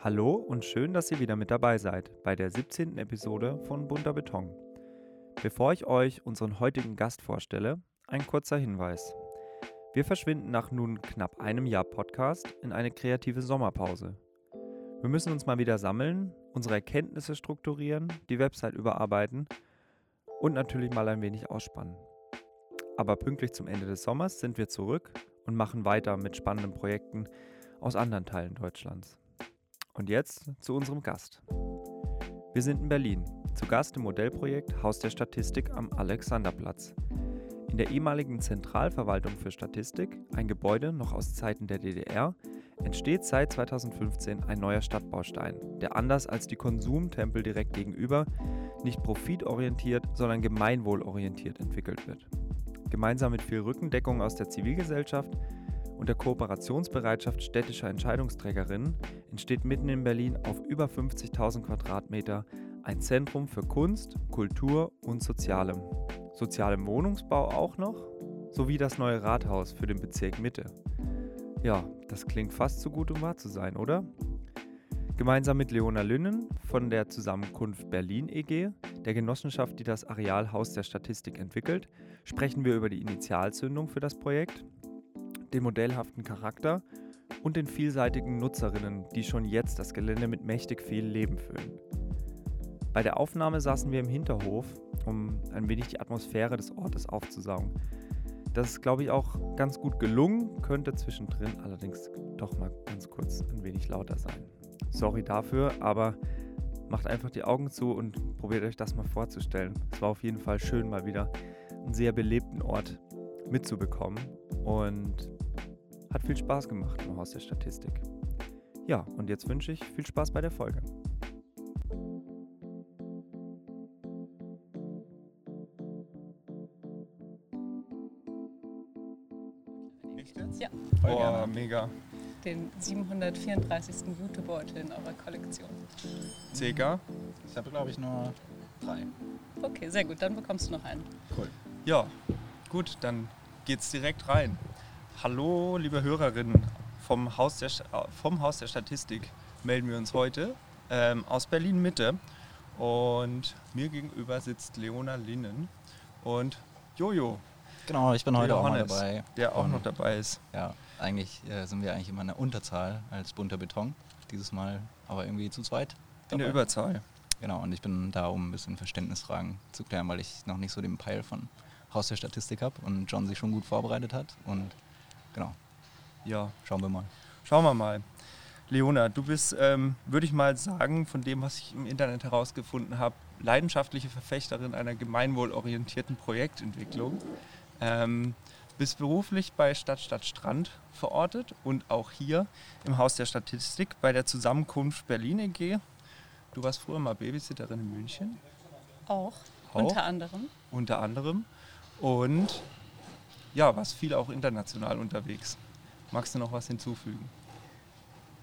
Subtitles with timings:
[0.00, 2.98] Hallo und schön, dass ihr wieder mit dabei seid bei der 17.
[2.98, 4.48] Episode von Bunter Beton.
[5.42, 9.12] Bevor ich euch unseren heutigen Gast vorstelle, ein kurzer Hinweis.
[9.94, 14.14] Wir verschwinden nach nun knapp einem Jahr Podcast in eine kreative Sommerpause.
[15.00, 19.48] Wir müssen uns mal wieder sammeln, unsere Erkenntnisse strukturieren, die Website überarbeiten
[20.38, 21.96] und natürlich mal ein wenig ausspannen.
[22.96, 25.10] Aber pünktlich zum Ende des Sommers sind wir zurück
[25.44, 27.24] und machen weiter mit spannenden Projekten
[27.80, 29.18] aus anderen Teilen Deutschlands.
[29.98, 31.42] Und jetzt zu unserem Gast.
[32.54, 33.24] Wir sind in Berlin,
[33.56, 36.94] zu Gast im Modellprojekt Haus der Statistik am Alexanderplatz.
[37.68, 42.36] In der ehemaligen Zentralverwaltung für Statistik, ein Gebäude noch aus Zeiten der DDR,
[42.84, 48.24] entsteht seit 2015 ein neuer Stadtbaustein, der anders als die Konsumtempel direkt gegenüber
[48.84, 52.24] nicht profitorientiert, sondern gemeinwohlorientiert entwickelt wird.
[52.88, 55.36] Gemeinsam mit viel Rückendeckung aus der Zivilgesellschaft
[55.98, 58.94] und der Kooperationsbereitschaft städtischer Entscheidungsträgerinnen
[59.30, 62.46] entsteht mitten in Berlin auf über 50.000 Quadratmeter
[62.84, 65.82] ein Zentrum für Kunst, Kultur und Sozialem.
[66.32, 68.06] Sozialem Wohnungsbau auch noch,
[68.52, 70.64] sowie das neue Rathaus für den Bezirk Mitte.
[71.62, 74.04] Ja, das klingt fast zu gut, um wahr zu sein, oder?
[75.16, 78.70] Gemeinsam mit Leona Lünnen von der Zusammenkunft Berlin EG,
[79.04, 81.88] der Genossenschaft, die das Arealhaus der Statistik entwickelt,
[82.22, 84.64] sprechen wir über die Initialzündung für das Projekt,
[85.52, 86.82] den modellhaften Charakter
[87.42, 91.78] und den vielseitigen Nutzerinnen, die schon jetzt das Gelände mit mächtig viel Leben füllen.
[92.92, 94.66] Bei der Aufnahme saßen wir im Hinterhof,
[95.06, 97.70] um ein wenig die Atmosphäre des Ortes aufzusaugen.
[98.54, 103.42] Das ist, glaube ich, auch ganz gut gelungen, könnte zwischendrin allerdings doch mal ganz kurz
[103.52, 104.42] ein wenig lauter sein.
[104.90, 106.16] Sorry dafür, aber
[106.88, 109.74] macht einfach die Augen zu und probiert euch das mal vorzustellen.
[109.92, 111.30] Es war auf jeden Fall schön, mal wieder
[111.70, 112.98] einen sehr belebten Ort
[113.50, 114.18] mitzubekommen
[114.64, 115.28] und
[116.12, 117.92] hat viel Spaß gemacht im Haus der Statistik.
[118.86, 120.80] Ja, und jetzt wünsche ich viel Spaß bei der Folge.
[130.58, 130.68] Ja.
[131.00, 131.88] Voll oh, mega.
[132.44, 134.08] Den 734.
[134.20, 135.68] Jutebeutel in eurer Kollektion.
[136.54, 136.98] Circa?
[137.48, 138.32] Ich habe, glaube ich, nur
[138.80, 139.06] drei.
[139.62, 140.20] Okay, sehr gut.
[140.20, 141.04] Dann bekommst du noch einen.
[141.36, 141.48] Cool.
[141.84, 142.06] Ja,
[142.70, 143.28] gut, dann
[143.64, 144.58] geht's direkt rein.
[145.20, 146.64] Hallo, liebe Hörerinnen
[147.00, 147.70] vom Haus der,
[148.22, 149.28] vom Haus der Statistik
[149.64, 150.54] melden wir uns heute
[150.90, 152.14] ähm, aus Berlin Mitte.
[152.78, 155.68] Und mir gegenüber sitzt Leona Linnen
[156.22, 156.56] und
[156.96, 157.40] Jojo.
[157.88, 159.24] Genau, ich bin heute auch Johannes, noch dabei.
[159.36, 160.38] Der auch noch dabei ist.
[160.52, 163.96] Ja, eigentlich äh, sind wir eigentlich immer in der Unterzahl als bunter Beton.
[164.30, 165.96] Dieses Mal aber irgendwie zu zweit.
[166.28, 166.34] Dabei.
[166.34, 167.02] In der Überzahl.
[167.40, 170.70] Genau, und ich bin da, um ein bisschen Verständnisfragen zu klären, weil ich noch nicht
[170.70, 171.48] so den Peil von
[171.92, 174.36] Haus der Statistik habe und John sich schon gut vorbereitet hat.
[174.44, 174.70] Und
[175.38, 175.54] genau.
[176.24, 176.50] Ja.
[176.64, 177.04] Schauen wir mal.
[177.44, 178.02] Schauen wir mal.
[178.70, 182.98] Leona, du bist, ähm, würde ich mal sagen, von dem, was ich im Internet herausgefunden
[182.98, 187.18] habe, leidenschaftliche Verfechterin einer gemeinwohlorientierten Projektentwicklung.
[187.80, 188.34] Ähm,
[188.76, 192.46] bist beruflich bei Stadt Stadt Strand verortet und auch hier
[192.84, 195.78] im Haus der Statistik bei der Zusammenkunft Berlin EG.
[196.52, 198.38] Du warst früher mal Babysitterin in München.
[199.06, 199.32] Auch,
[199.72, 199.74] Auch.
[199.74, 200.48] unter anderem.
[200.70, 201.44] Unter anderem.
[202.00, 202.62] Und
[203.58, 205.58] ja, warst viel auch international unterwegs.
[206.12, 207.28] Magst du noch was hinzufügen?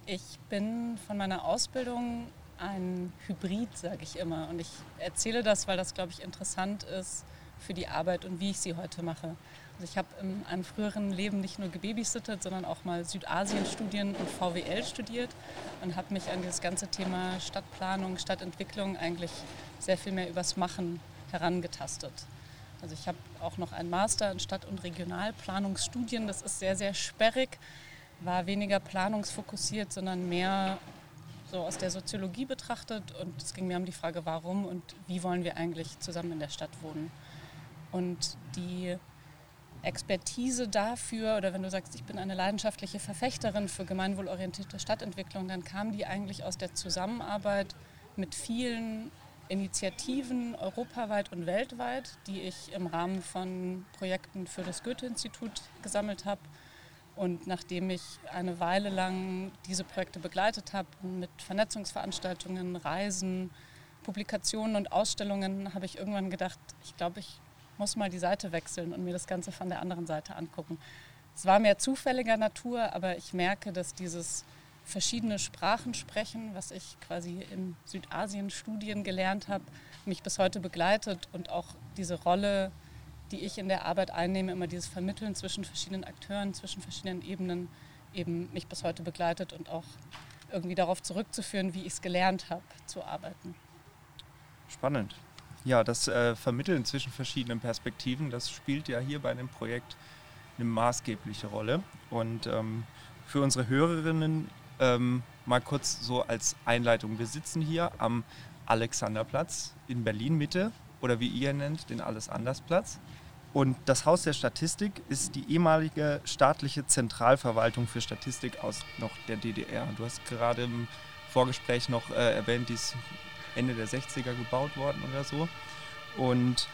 [0.06, 2.28] Ich bin von meiner Ausbildung
[2.58, 4.50] ein Hybrid, sage ich immer.
[4.50, 7.24] Und ich erzähle das, weil das, glaube ich, interessant ist
[7.60, 9.38] für die Arbeit und wie ich sie heute mache.
[9.76, 14.30] Also ich habe in einem früheren Leben nicht nur gebabysittet, sondern auch mal Südasien-Studien und
[14.30, 15.30] VWL studiert
[15.82, 19.32] und habe mich an dieses ganze Thema Stadtplanung, Stadtentwicklung eigentlich
[19.80, 21.00] sehr viel mehr übers Machen
[21.32, 22.14] herangetastet.
[22.86, 26.28] Also ich habe auch noch einen Master in Stadt- und Regionalplanungsstudien.
[26.28, 27.58] Das ist sehr, sehr sperrig,
[28.20, 30.78] war weniger planungsfokussiert, sondern mehr
[31.52, 33.04] so aus der Soziologie betrachtet.
[33.20, 36.40] Und es ging mir um die Frage, warum und wie wollen wir eigentlich zusammen in
[36.40, 37.10] der Stadt wohnen.
[37.92, 38.96] Und die
[39.82, 45.64] Expertise dafür, oder wenn du sagst, ich bin eine leidenschaftliche Verfechterin für gemeinwohlorientierte Stadtentwicklung, dann
[45.64, 47.74] kam die eigentlich aus der Zusammenarbeit
[48.16, 49.10] mit vielen
[49.48, 56.42] Initiativen europaweit und weltweit, die ich im Rahmen von Projekten für das Goethe-Institut gesammelt habe.
[57.16, 58.02] Und nachdem ich
[58.32, 63.52] eine Weile lang diese Projekte begleitet habe, mit Vernetzungsveranstaltungen, Reisen,
[64.04, 67.40] Publikationen und Ausstellungen, habe ich irgendwann gedacht, ich glaube, ich
[67.78, 70.78] muss mal die Seite wechseln und mir das Ganze von der anderen Seite angucken.
[71.36, 74.46] Es war mehr zufälliger Natur, aber ich merke, dass dieses
[74.86, 79.64] verschiedene Sprachen sprechen, was ich quasi in Südasien-Studien gelernt habe,
[80.06, 81.66] mich bis heute begleitet und auch
[81.98, 82.72] diese Rolle,
[83.32, 87.68] die ich in der Arbeit einnehme, immer dieses Vermitteln zwischen verschiedenen Akteuren, zwischen verschiedenen Ebenen,
[88.14, 89.84] eben mich bis heute begleitet und auch
[90.52, 93.56] irgendwie darauf zurückzuführen, wie ich es gelernt habe zu arbeiten.
[94.70, 95.16] Spannend.
[95.66, 99.98] Ja, das äh, Vermitteln zwischen verschiedenen Perspektiven, das spielt ja hier bei dem Projekt
[100.58, 101.82] eine maßgebliche Rolle.
[102.12, 102.84] Und ähm,
[103.26, 104.50] für unsere Hörerinnen
[104.80, 107.20] ähm, mal kurz so als Einleitung.
[107.20, 108.24] Wir sitzen hier am
[108.66, 113.00] Alexanderplatz in Berlin Mitte oder wie ihr nennt, den Alles-Anders-Platz.
[113.54, 119.38] Und das Haus der Statistik ist die ehemalige staatliche Zentralverwaltung für Statistik aus noch der
[119.38, 119.88] DDR.
[119.96, 120.88] Du hast gerade im
[121.30, 122.96] Vorgespräch noch äh, erwähnt, die ist
[123.56, 125.48] Ende der 60er gebaut worden oder so.
[126.18, 126.68] Und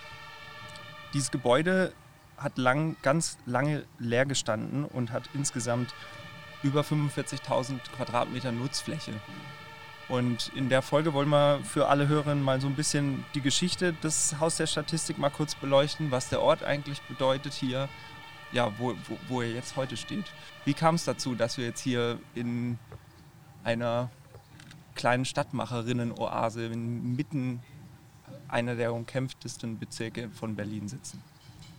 [1.13, 1.93] dieses Gebäude
[2.37, 5.93] hat lang, ganz lange leer gestanden und hat insgesamt
[6.63, 9.13] über 45.000 Quadratmeter Nutzfläche.
[10.07, 13.93] Und in der Folge wollen wir für alle Hörerinnen mal so ein bisschen die Geschichte
[13.93, 17.87] des Haus der Statistik mal kurz beleuchten, was der Ort eigentlich bedeutet hier,
[18.51, 20.25] ja, wo, wo, wo er jetzt heute steht.
[20.65, 22.77] Wie kam es dazu, dass wir jetzt hier in
[23.63, 24.09] einer
[24.95, 27.61] kleinen Stadtmacherinnen-Oase inmitten
[28.49, 31.23] einer der umkämpftesten Bezirke von Berlin sitzen?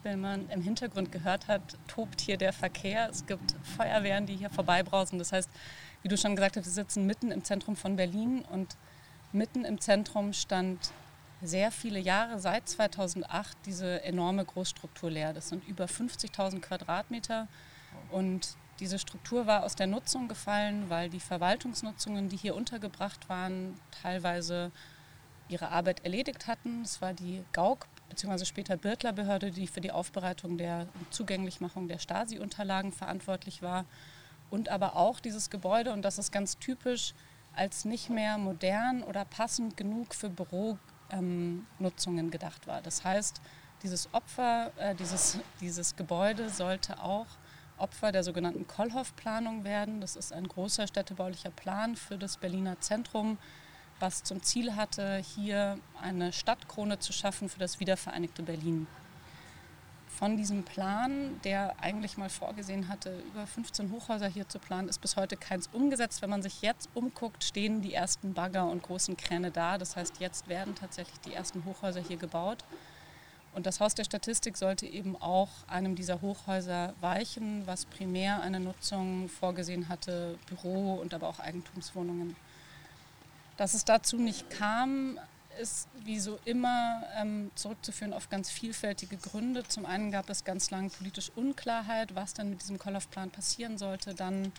[0.02, 3.08] Wenn man im Hintergrund gehört hat, tobt hier der Verkehr.
[3.08, 5.19] Es gibt Feuerwehren, die hier vorbeibrausen.
[5.19, 5.49] Das heißt,
[6.02, 8.76] wie du schon gesagt hast, wir sitzen mitten im Zentrum von Berlin und
[9.32, 10.93] mitten im Zentrum stand
[11.40, 15.32] sehr viele Jahre, seit 2008, diese enorme Großstruktur leer.
[15.32, 17.49] Das sind über 50.000 Quadratmeter
[18.10, 23.78] und diese Struktur war aus der Nutzung gefallen, weil die Verwaltungsnutzungen, die hier untergebracht waren,
[24.02, 24.72] teilweise
[25.49, 26.82] ihre Arbeit erledigt hatten.
[26.82, 28.44] Es war die GAUK bzw.
[28.44, 33.85] später Birtler-Behörde, die für die Aufbereitung der Zugänglichmachung der Stasi-Unterlagen verantwortlich war.
[34.50, 37.14] Und aber auch dieses Gebäude, und das ist ganz typisch,
[37.55, 40.79] als nicht mehr modern oder passend genug für Büronutzungen
[41.11, 42.82] ähm, gedacht war.
[42.82, 43.41] Das heißt,
[43.82, 47.26] dieses Opfer, äh, dieses, dieses Gebäude sollte auch
[47.79, 50.00] Opfer der sogenannten Kollhoff-Planung werden.
[50.00, 53.38] Das ist ein großer städtebaulicher Plan für das Berliner Zentrum,
[54.02, 58.88] was zum Ziel hatte, hier eine Stadtkrone zu schaffen für das wiedervereinigte Berlin.
[60.08, 65.00] Von diesem Plan, der eigentlich mal vorgesehen hatte, über 15 Hochhäuser hier zu planen, ist
[65.00, 66.20] bis heute keins umgesetzt.
[66.20, 69.78] Wenn man sich jetzt umguckt, stehen die ersten Bagger und großen Kräne da.
[69.78, 72.64] Das heißt, jetzt werden tatsächlich die ersten Hochhäuser hier gebaut.
[73.54, 78.58] Und das Haus der Statistik sollte eben auch einem dieser Hochhäuser weichen, was primär eine
[78.60, 82.34] Nutzung vorgesehen hatte, Büro und aber auch Eigentumswohnungen.
[83.62, 85.20] Dass es dazu nicht kam,
[85.61, 89.62] ist wie so immer ähm, zurückzuführen auf ganz vielfältige Gründe.
[89.62, 94.17] Zum einen gab es ganz lange politische Unklarheit, was dann mit diesem Kollauf-Plan passieren sollte.
[94.17, 94.50] Dann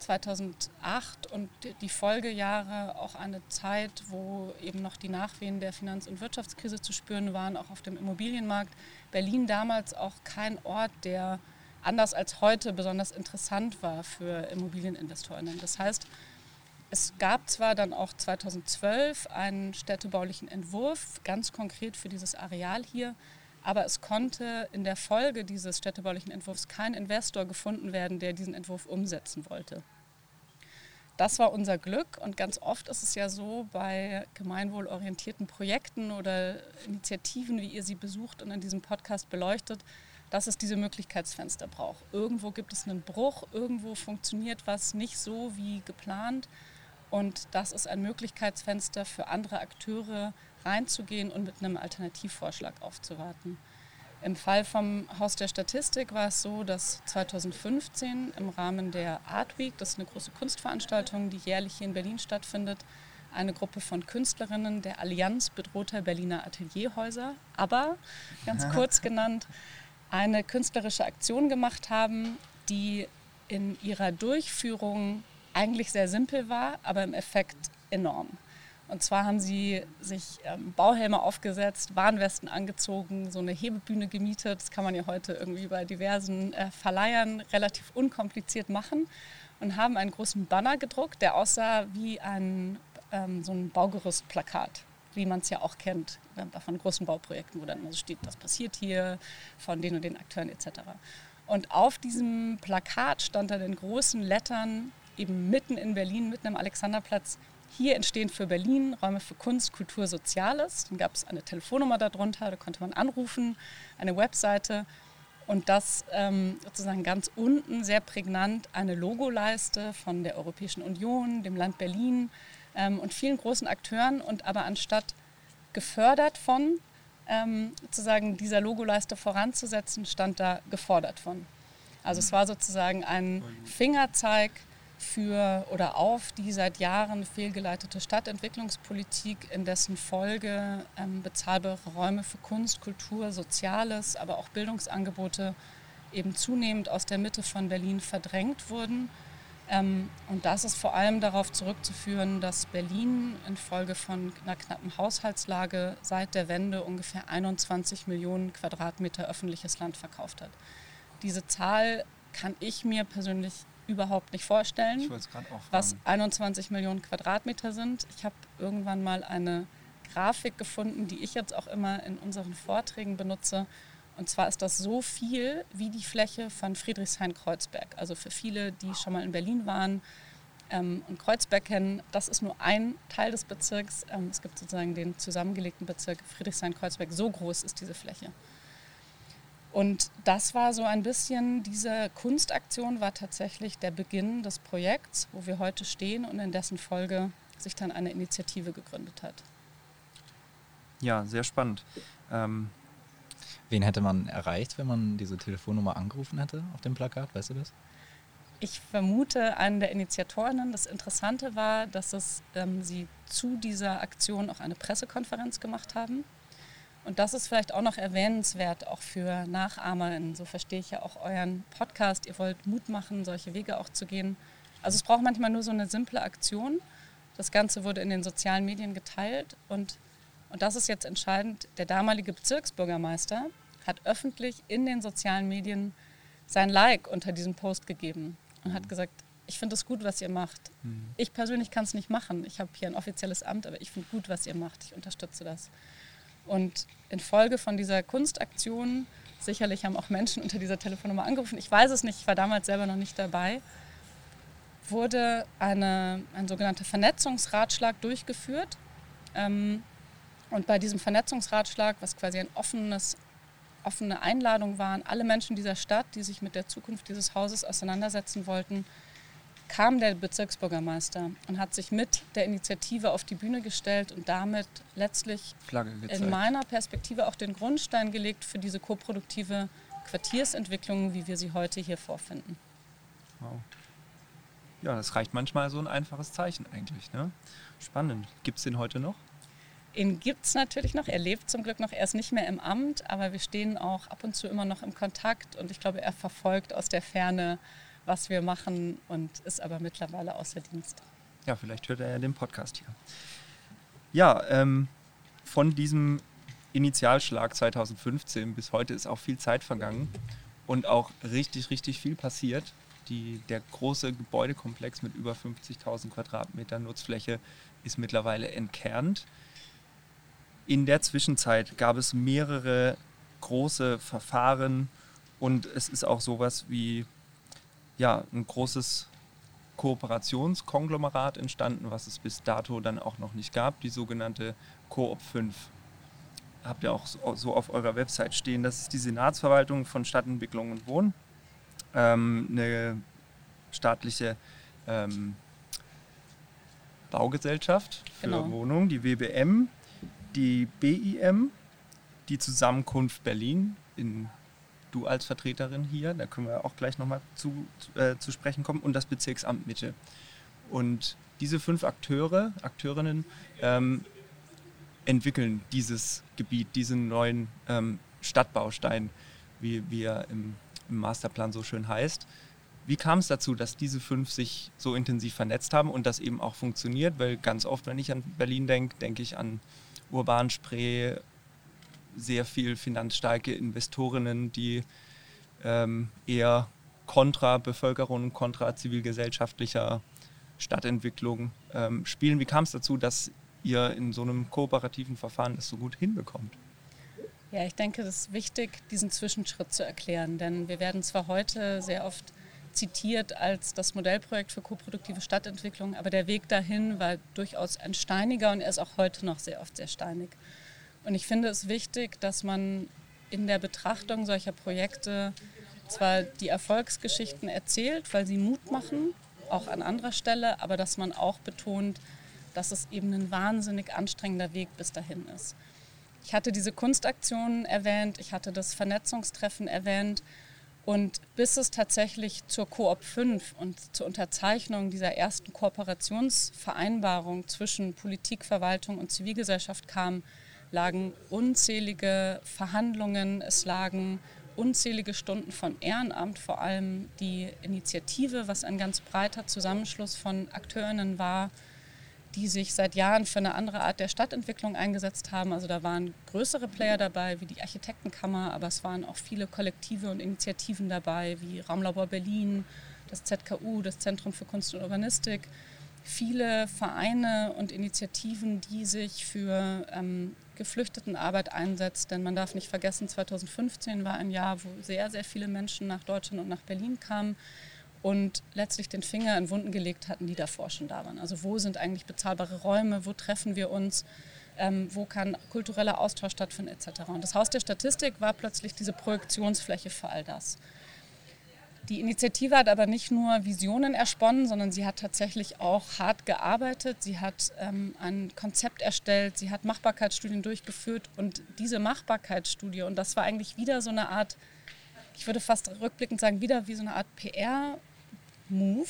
[0.00, 1.48] 2008 und
[1.80, 6.92] die Folgejahre auch eine Zeit, wo eben noch die Nachwehen der Finanz- und Wirtschaftskrise zu
[6.92, 8.74] spüren waren, auch auf dem Immobilienmarkt.
[9.12, 11.38] Berlin damals auch kein Ort, der
[11.82, 15.58] anders als heute besonders interessant war für Immobilieninvestoren.
[15.58, 16.06] Das heißt,
[16.92, 23.14] es gab zwar dann auch 2012 einen städtebaulichen Entwurf, ganz konkret für dieses Areal hier,
[23.62, 28.52] aber es konnte in der Folge dieses städtebaulichen Entwurfs kein Investor gefunden werden, der diesen
[28.52, 29.82] Entwurf umsetzen wollte.
[31.16, 36.56] Das war unser Glück und ganz oft ist es ja so bei gemeinwohlorientierten Projekten oder
[36.84, 39.82] Initiativen, wie ihr sie besucht und in diesem Podcast beleuchtet,
[40.28, 42.04] dass es diese Möglichkeitsfenster braucht.
[42.12, 46.48] Irgendwo gibt es einen Bruch, irgendwo funktioniert was nicht so wie geplant
[47.12, 50.32] und das ist ein Möglichkeitsfenster für andere Akteure
[50.64, 53.58] reinzugehen und mit einem Alternativvorschlag aufzuwarten.
[54.22, 59.58] Im Fall vom Haus der Statistik war es so, dass 2015 im Rahmen der Art
[59.58, 62.78] Week, das ist eine große Kunstveranstaltung, die jährlich hier in Berlin stattfindet,
[63.34, 67.96] eine Gruppe von Künstlerinnen der Allianz bedrohter Berliner Atelierhäuser, aber
[68.46, 69.46] ganz kurz genannt,
[70.10, 72.38] eine künstlerische Aktion gemacht haben,
[72.70, 73.06] die
[73.48, 77.56] in ihrer Durchführung eigentlich sehr simpel war, aber im Effekt
[77.90, 78.28] enorm.
[78.92, 84.60] Und zwar haben sie sich ähm, Bauhelme aufgesetzt, Warnwesten angezogen, so eine Hebebühne gemietet.
[84.60, 89.08] Das kann man ja heute irgendwie bei diversen äh, Verleihern relativ unkompliziert machen.
[89.60, 92.78] Und haben einen großen Banner gedruckt, der aussah wie ein,
[93.12, 94.82] ähm, so ein Baugerüstplakat,
[95.14, 98.18] wie man es ja auch kennt äh, von großen Bauprojekten, wo dann immer so steht,
[98.24, 99.18] was passiert hier,
[99.56, 100.68] von den und den Akteuren etc.
[101.46, 106.56] Und auf diesem Plakat stand dann in großen Lettern eben mitten in Berlin, mitten am
[106.56, 107.38] Alexanderplatz.
[107.76, 110.86] Hier entstehen für Berlin Räume für Kunst, Kultur, Soziales.
[110.88, 113.56] Dann gab es eine Telefonnummer darunter, da konnte man anrufen,
[113.98, 114.84] eine Webseite
[115.46, 121.56] und das ähm, sozusagen ganz unten sehr prägnant eine Logoleiste von der Europäischen Union, dem
[121.56, 122.30] Land Berlin
[122.74, 124.20] ähm, und vielen großen Akteuren.
[124.20, 125.14] Und aber anstatt
[125.72, 126.78] gefördert von
[127.26, 131.46] ähm, sozusagen dieser Logoleiste voranzusetzen, stand da gefordert von.
[132.02, 134.52] Also es war sozusagen ein Fingerzeig
[135.02, 142.38] für oder auf die seit Jahren fehlgeleitete Stadtentwicklungspolitik, in dessen Folge ähm, bezahlbare Räume für
[142.38, 145.54] Kunst, Kultur, Soziales, aber auch Bildungsangebote
[146.12, 149.10] eben zunehmend aus der Mitte von Berlin verdrängt wurden.
[149.68, 155.96] Ähm, und das ist vor allem darauf zurückzuführen, dass Berlin infolge von einer knappen Haushaltslage
[156.02, 160.50] seit der Wende ungefähr 21 Millionen Quadratmeter öffentliches Land verkauft hat.
[161.22, 163.52] Diese Zahl kann ich mir persönlich
[163.92, 165.10] überhaupt nicht vorstellen,
[165.70, 168.06] was 21 Millionen Quadratmeter sind.
[168.16, 169.66] Ich habe irgendwann mal eine
[170.12, 173.66] Grafik gefunden, die ich jetzt auch immer in unseren Vorträgen benutze.
[174.16, 177.96] Und zwar ist das so viel wie die Fläche von Friedrichshain-Kreuzberg.
[177.96, 180.02] Also für viele, die schon mal in Berlin waren
[180.70, 184.04] ähm, und Kreuzberg kennen, das ist nur ein Teil des Bezirks.
[184.10, 187.12] Ähm, es gibt sozusagen den zusammengelegten Bezirk Friedrichshain-Kreuzberg.
[187.12, 188.32] So groß ist diese Fläche.
[189.72, 195.46] Und das war so ein bisschen, diese Kunstaktion war tatsächlich der Beginn des Projekts, wo
[195.46, 199.34] wir heute stehen und in dessen Folge sich dann eine Initiative gegründet hat.
[201.00, 201.84] Ja, sehr spannend.
[202.30, 202.70] Ähm
[203.72, 207.34] Wen hätte man erreicht, wenn man diese Telefonnummer angerufen hätte auf dem Plakat?
[207.34, 207.72] Weißt du das?
[208.60, 210.72] Ich vermute einen der Initiatorinnen.
[210.72, 216.22] Das Interessante war, dass es, ähm, sie zu dieser Aktion auch eine Pressekonferenz gemacht haben
[217.04, 220.34] und das ist vielleicht auch noch erwähnenswert, auch für Nachahmerinnen.
[220.34, 222.26] So verstehe ich ja auch euren Podcast.
[222.26, 224.36] Ihr wollt Mut machen, solche Wege auch zu gehen.
[224.82, 226.80] Also es braucht manchmal nur so eine simple Aktion.
[227.36, 229.98] Das Ganze wurde in den sozialen Medien geteilt und,
[230.50, 231.66] und das ist jetzt entscheidend.
[231.76, 233.46] Der damalige Bezirksbürgermeister
[233.86, 235.94] hat öffentlich in den sozialen Medien
[236.46, 238.74] sein Like unter diesem Post gegeben und mhm.
[238.74, 239.12] hat gesagt,
[239.46, 240.70] ich finde es gut, was ihr macht.
[240.82, 241.08] Mhm.
[241.16, 242.44] Ich persönlich kann es nicht machen.
[242.46, 244.84] Ich habe hier ein offizielles Amt, aber ich finde gut, was ihr macht.
[244.84, 245.70] Ich unterstütze das.
[246.46, 249.06] Und infolge von dieser Kunstaktion,
[249.38, 252.66] sicherlich haben auch Menschen unter dieser Telefonnummer angerufen, ich weiß es nicht, ich war damals
[252.66, 253.60] selber noch nicht dabei,
[254.88, 258.76] wurde eine, ein sogenannter Vernetzungsratschlag durchgeführt.
[259.34, 259.82] Ähm,
[260.50, 263.16] und bei diesem Vernetzungsratschlag, was quasi ein offenes,
[263.84, 267.64] offene Einladung war an alle Menschen dieser Stadt, die sich mit der Zukunft dieses Hauses
[267.64, 268.84] auseinandersetzen wollten,
[269.72, 274.68] kam der Bezirksbürgermeister und hat sich mit der Initiative auf die Bühne gestellt und damit
[274.96, 275.54] letztlich
[276.08, 279.70] in meiner Perspektive auch den Grundstein gelegt für diese koproduktive
[280.10, 282.58] Quartiersentwicklung, wie wir sie heute hier vorfinden.
[283.40, 283.52] Wow.
[284.82, 287.10] Ja, das reicht manchmal so ein einfaches Zeichen eigentlich.
[287.14, 287.30] Ne?
[287.80, 288.26] Spannend.
[288.42, 289.14] Gibt es den heute noch?
[289.94, 291.08] Ihn gibt es natürlich noch.
[291.08, 291.92] Er lebt zum Glück noch.
[291.92, 294.82] Er ist nicht mehr im Amt, aber wir stehen auch ab und zu immer noch
[294.82, 297.58] im Kontakt und ich glaube, er verfolgt aus der Ferne
[298.06, 301.02] was wir machen und ist aber mittlerweile außer Dienst.
[301.46, 302.94] Ja, vielleicht hört er ja den Podcast hier.
[304.12, 304.88] Ja, ähm,
[305.44, 306.20] von diesem
[306.72, 310.08] Initialschlag 2015 bis heute ist auch viel Zeit vergangen
[310.66, 312.72] und auch richtig, richtig viel passiert.
[313.08, 317.40] Die, der große Gebäudekomplex mit über 50.000 Quadratmetern Nutzfläche
[317.84, 319.26] ist mittlerweile entkernt.
[320.66, 322.96] In der Zwischenzeit gab es mehrere
[323.40, 324.88] große Verfahren
[325.40, 327.04] und es ist auch sowas wie
[327.98, 329.08] ja, ein großes
[329.76, 334.54] Kooperationskonglomerat entstanden, was es bis dato dann auch noch nicht gab, die sogenannte
[334.88, 335.54] Coop 5.
[336.64, 338.62] Habt ihr auch so auf eurer Website stehen.
[338.62, 341.14] Das ist die Senatsverwaltung von Stadtentwicklung und Wohnen.
[341.94, 343.00] Ähm, eine
[343.72, 344.36] staatliche
[344.86, 345.34] ähm,
[347.10, 348.50] Baugesellschaft für genau.
[348.50, 349.68] Wohnungen, die WBM,
[350.34, 351.50] die BIM,
[352.28, 354.28] die Zusammenkunft Berlin in
[354.92, 358.80] du als Vertreterin hier, da können wir auch gleich nochmal zu, äh, zu sprechen kommen,
[358.80, 359.94] und das Bezirksamt Mitte.
[360.70, 363.24] Und diese fünf Akteure, Akteurinnen
[363.60, 364.04] ähm,
[365.04, 369.10] entwickeln dieses Gebiet, diesen neuen ähm, Stadtbaustein,
[369.60, 370.54] wie, wie er im,
[370.88, 372.26] im Masterplan so schön heißt.
[372.86, 376.40] Wie kam es dazu, dass diese fünf sich so intensiv vernetzt haben und das eben
[376.40, 377.18] auch funktioniert?
[377.18, 379.60] Weil ganz oft, wenn ich an Berlin denke, denke ich an
[380.10, 381.16] Urban Spree,
[382.16, 384.84] sehr viel finanzstarke Investorinnen, die
[385.64, 386.68] ähm, eher
[387.06, 390.00] kontra Bevölkerung, kontra zivilgesellschaftlicher
[390.58, 392.38] Stadtentwicklung ähm, spielen.
[392.38, 393.30] Wie kam es dazu, dass
[393.62, 396.52] ihr in so einem kooperativen Verfahren das so gut hinbekommt?
[397.50, 401.82] Ja, ich denke, es ist wichtig, diesen Zwischenschritt zu erklären, denn wir werden zwar heute
[401.82, 402.32] sehr oft
[402.72, 408.52] zitiert als das Modellprojekt für koproduktive Stadtentwicklung, aber der Weg dahin war durchaus ein steiniger
[408.52, 410.30] und er ist auch heute noch sehr oft sehr steinig.
[411.04, 412.88] Und ich finde es wichtig, dass man
[413.30, 415.32] in der Betrachtung solcher Projekte
[415.88, 419.14] zwar die Erfolgsgeschichten erzählt, weil sie Mut machen,
[419.50, 422.00] auch an anderer Stelle, aber dass man auch betont,
[422.54, 425.56] dass es eben ein wahnsinnig anstrengender Weg bis dahin ist.
[426.24, 430.22] Ich hatte diese Kunstaktionen erwähnt, ich hatte das Vernetzungstreffen erwähnt
[430.84, 438.44] Und bis es tatsächlich zur Koop 5 und zur Unterzeichnung dieser ersten Kooperationsvereinbarung zwischen Politik,
[438.44, 440.24] Verwaltung und Zivilgesellschaft kam,
[440.72, 444.18] lagen unzählige Verhandlungen, es lagen
[444.56, 451.18] unzählige Stunden von Ehrenamt, vor allem die Initiative, was ein ganz breiter Zusammenschluss von Akteurinnen
[451.18, 451.50] war,
[452.34, 455.52] die sich seit Jahren für eine andere Art der Stadtentwicklung eingesetzt haben.
[455.52, 460.10] Also da waren größere Player dabei, wie die Architektenkammer, aber es waren auch viele Kollektive
[460.10, 462.64] und Initiativen dabei, wie Raumlabor Berlin,
[463.08, 465.42] das ZKU, das Zentrum für Kunst und Urbanistik.
[466.04, 472.10] Viele Vereine und Initiativen, die sich für ähm, Geflüchtetenarbeit einsetzt.
[472.10, 476.04] Denn man darf nicht vergessen, 2015 war ein Jahr, wo sehr, sehr viele Menschen nach
[476.04, 477.36] Deutschland und nach Berlin kamen
[478.02, 481.18] und letztlich den Finger in Wunden gelegt hatten, die davor schon da waren.
[481.18, 484.04] Also wo sind eigentlich bezahlbare Räume, wo treffen wir uns,
[484.58, 487.08] ähm, wo kann kultureller Austausch stattfinden etc.
[487.08, 490.58] Und das Haus der Statistik war plötzlich diese Projektionsfläche für all das.
[491.88, 497.02] Die Initiative hat aber nicht nur Visionen ersponnen, sondern sie hat tatsächlich auch hart gearbeitet.
[497.02, 503.16] Sie hat ähm, ein Konzept erstellt, sie hat Machbarkeitsstudien durchgeführt und diese Machbarkeitsstudie, und das
[503.16, 504.36] war eigentlich wieder so eine Art,
[505.14, 507.78] ich würde fast rückblickend sagen, wieder wie so eine Art PR-
[508.52, 508.88] Move,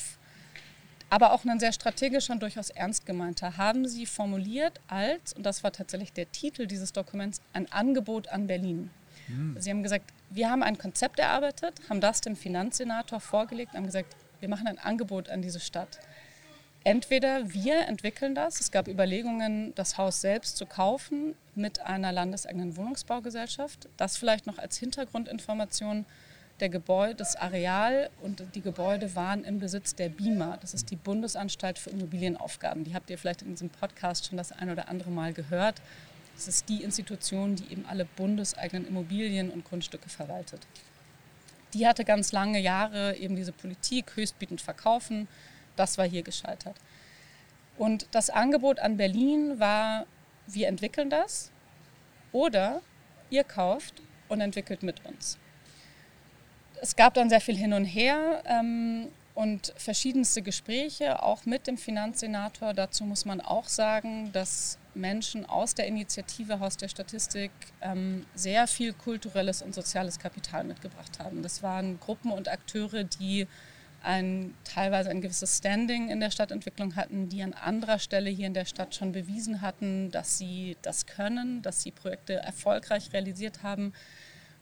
[1.09, 5.63] aber auch ein sehr strategischer und durchaus ernst gemeinter, haben sie formuliert als, und das
[5.63, 8.89] war tatsächlich der Titel dieses Dokuments, ein Angebot an Berlin.
[9.27, 9.55] Mhm.
[9.59, 13.85] Sie haben gesagt, wir haben ein Konzept erarbeitet, haben das dem Finanzsenator vorgelegt und haben
[13.85, 15.99] gesagt, wir machen ein Angebot an diese Stadt.
[16.85, 22.75] Entweder wir entwickeln das, es gab Überlegungen, das Haus selbst zu kaufen mit einer landeseigenen
[22.75, 23.87] Wohnungsbaugesellschaft.
[23.95, 26.05] Das vielleicht noch als Hintergrundinformation
[26.59, 30.57] der Gebäude, das Areal und die Gebäude waren im Besitz der BIMA.
[30.57, 32.83] Das ist die Bundesanstalt für Immobilienaufgaben.
[32.83, 35.81] Die habt ihr vielleicht in diesem Podcast schon das ein oder andere Mal gehört.
[36.35, 40.61] Das ist die Institution, die eben alle bundeseigenen Immobilien und Grundstücke verwaltet.
[41.73, 45.27] Die hatte ganz lange Jahre eben diese Politik höchstbietend verkaufen.
[45.75, 46.75] Das war hier gescheitert.
[47.77, 50.05] Und das Angebot an Berlin war,
[50.45, 51.51] wir entwickeln das
[52.31, 52.81] oder
[53.29, 55.37] ihr kauft und entwickelt mit uns
[56.83, 61.77] es gab dann sehr viel hin und her ähm, und verschiedenste Gespräche, auch mit dem
[61.77, 62.73] Finanzsenator.
[62.73, 67.51] Dazu muss man auch sagen, dass Menschen aus der Initiative Haus der Statistik
[67.81, 71.43] ähm, sehr viel kulturelles und soziales Kapital mitgebracht haben.
[71.43, 73.47] Das waren Gruppen und Akteure, die
[74.03, 78.53] ein, teilweise ein gewisses Standing in der Stadtentwicklung hatten, die an anderer Stelle hier in
[78.53, 83.93] der Stadt schon bewiesen hatten, dass sie das können, dass sie Projekte erfolgreich realisiert haben.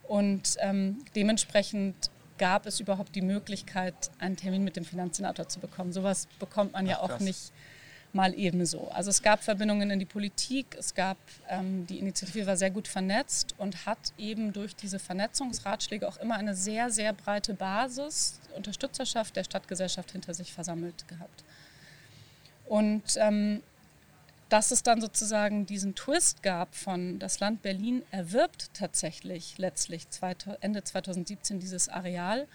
[0.04, 5.92] Und ähm, dementsprechend gab es überhaupt die Möglichkeit, einen Termin mit dem Finanzsenator zu bekommen.
[5.92, 7.52] Sowas bekommt man ja Ach, auch nicht
[8.14, 8.88] mal ebenso.
[8.88, 11.16] Also es gab Verbindungen in die Politik, es gab,
[11.48, 16.36] ähm, die Initiative war sehr gut vernetzt und hat eben durch diese Vernetzungsratschläge auch immer
[16.36, 21.44] eine sehr, sehr breite Basis, Unterstützerschaft der Stadtgesellschaft hinter sich versammelt gehabt.
[22.66, 23.62] Und ähm,
[24.52, 30.06] dass es dann sozusagen diesen Twist gab von das Land Berlin erwirbt tatsächlich letztlich
[30.60, 32.46] Ende 2017 dieses Areal,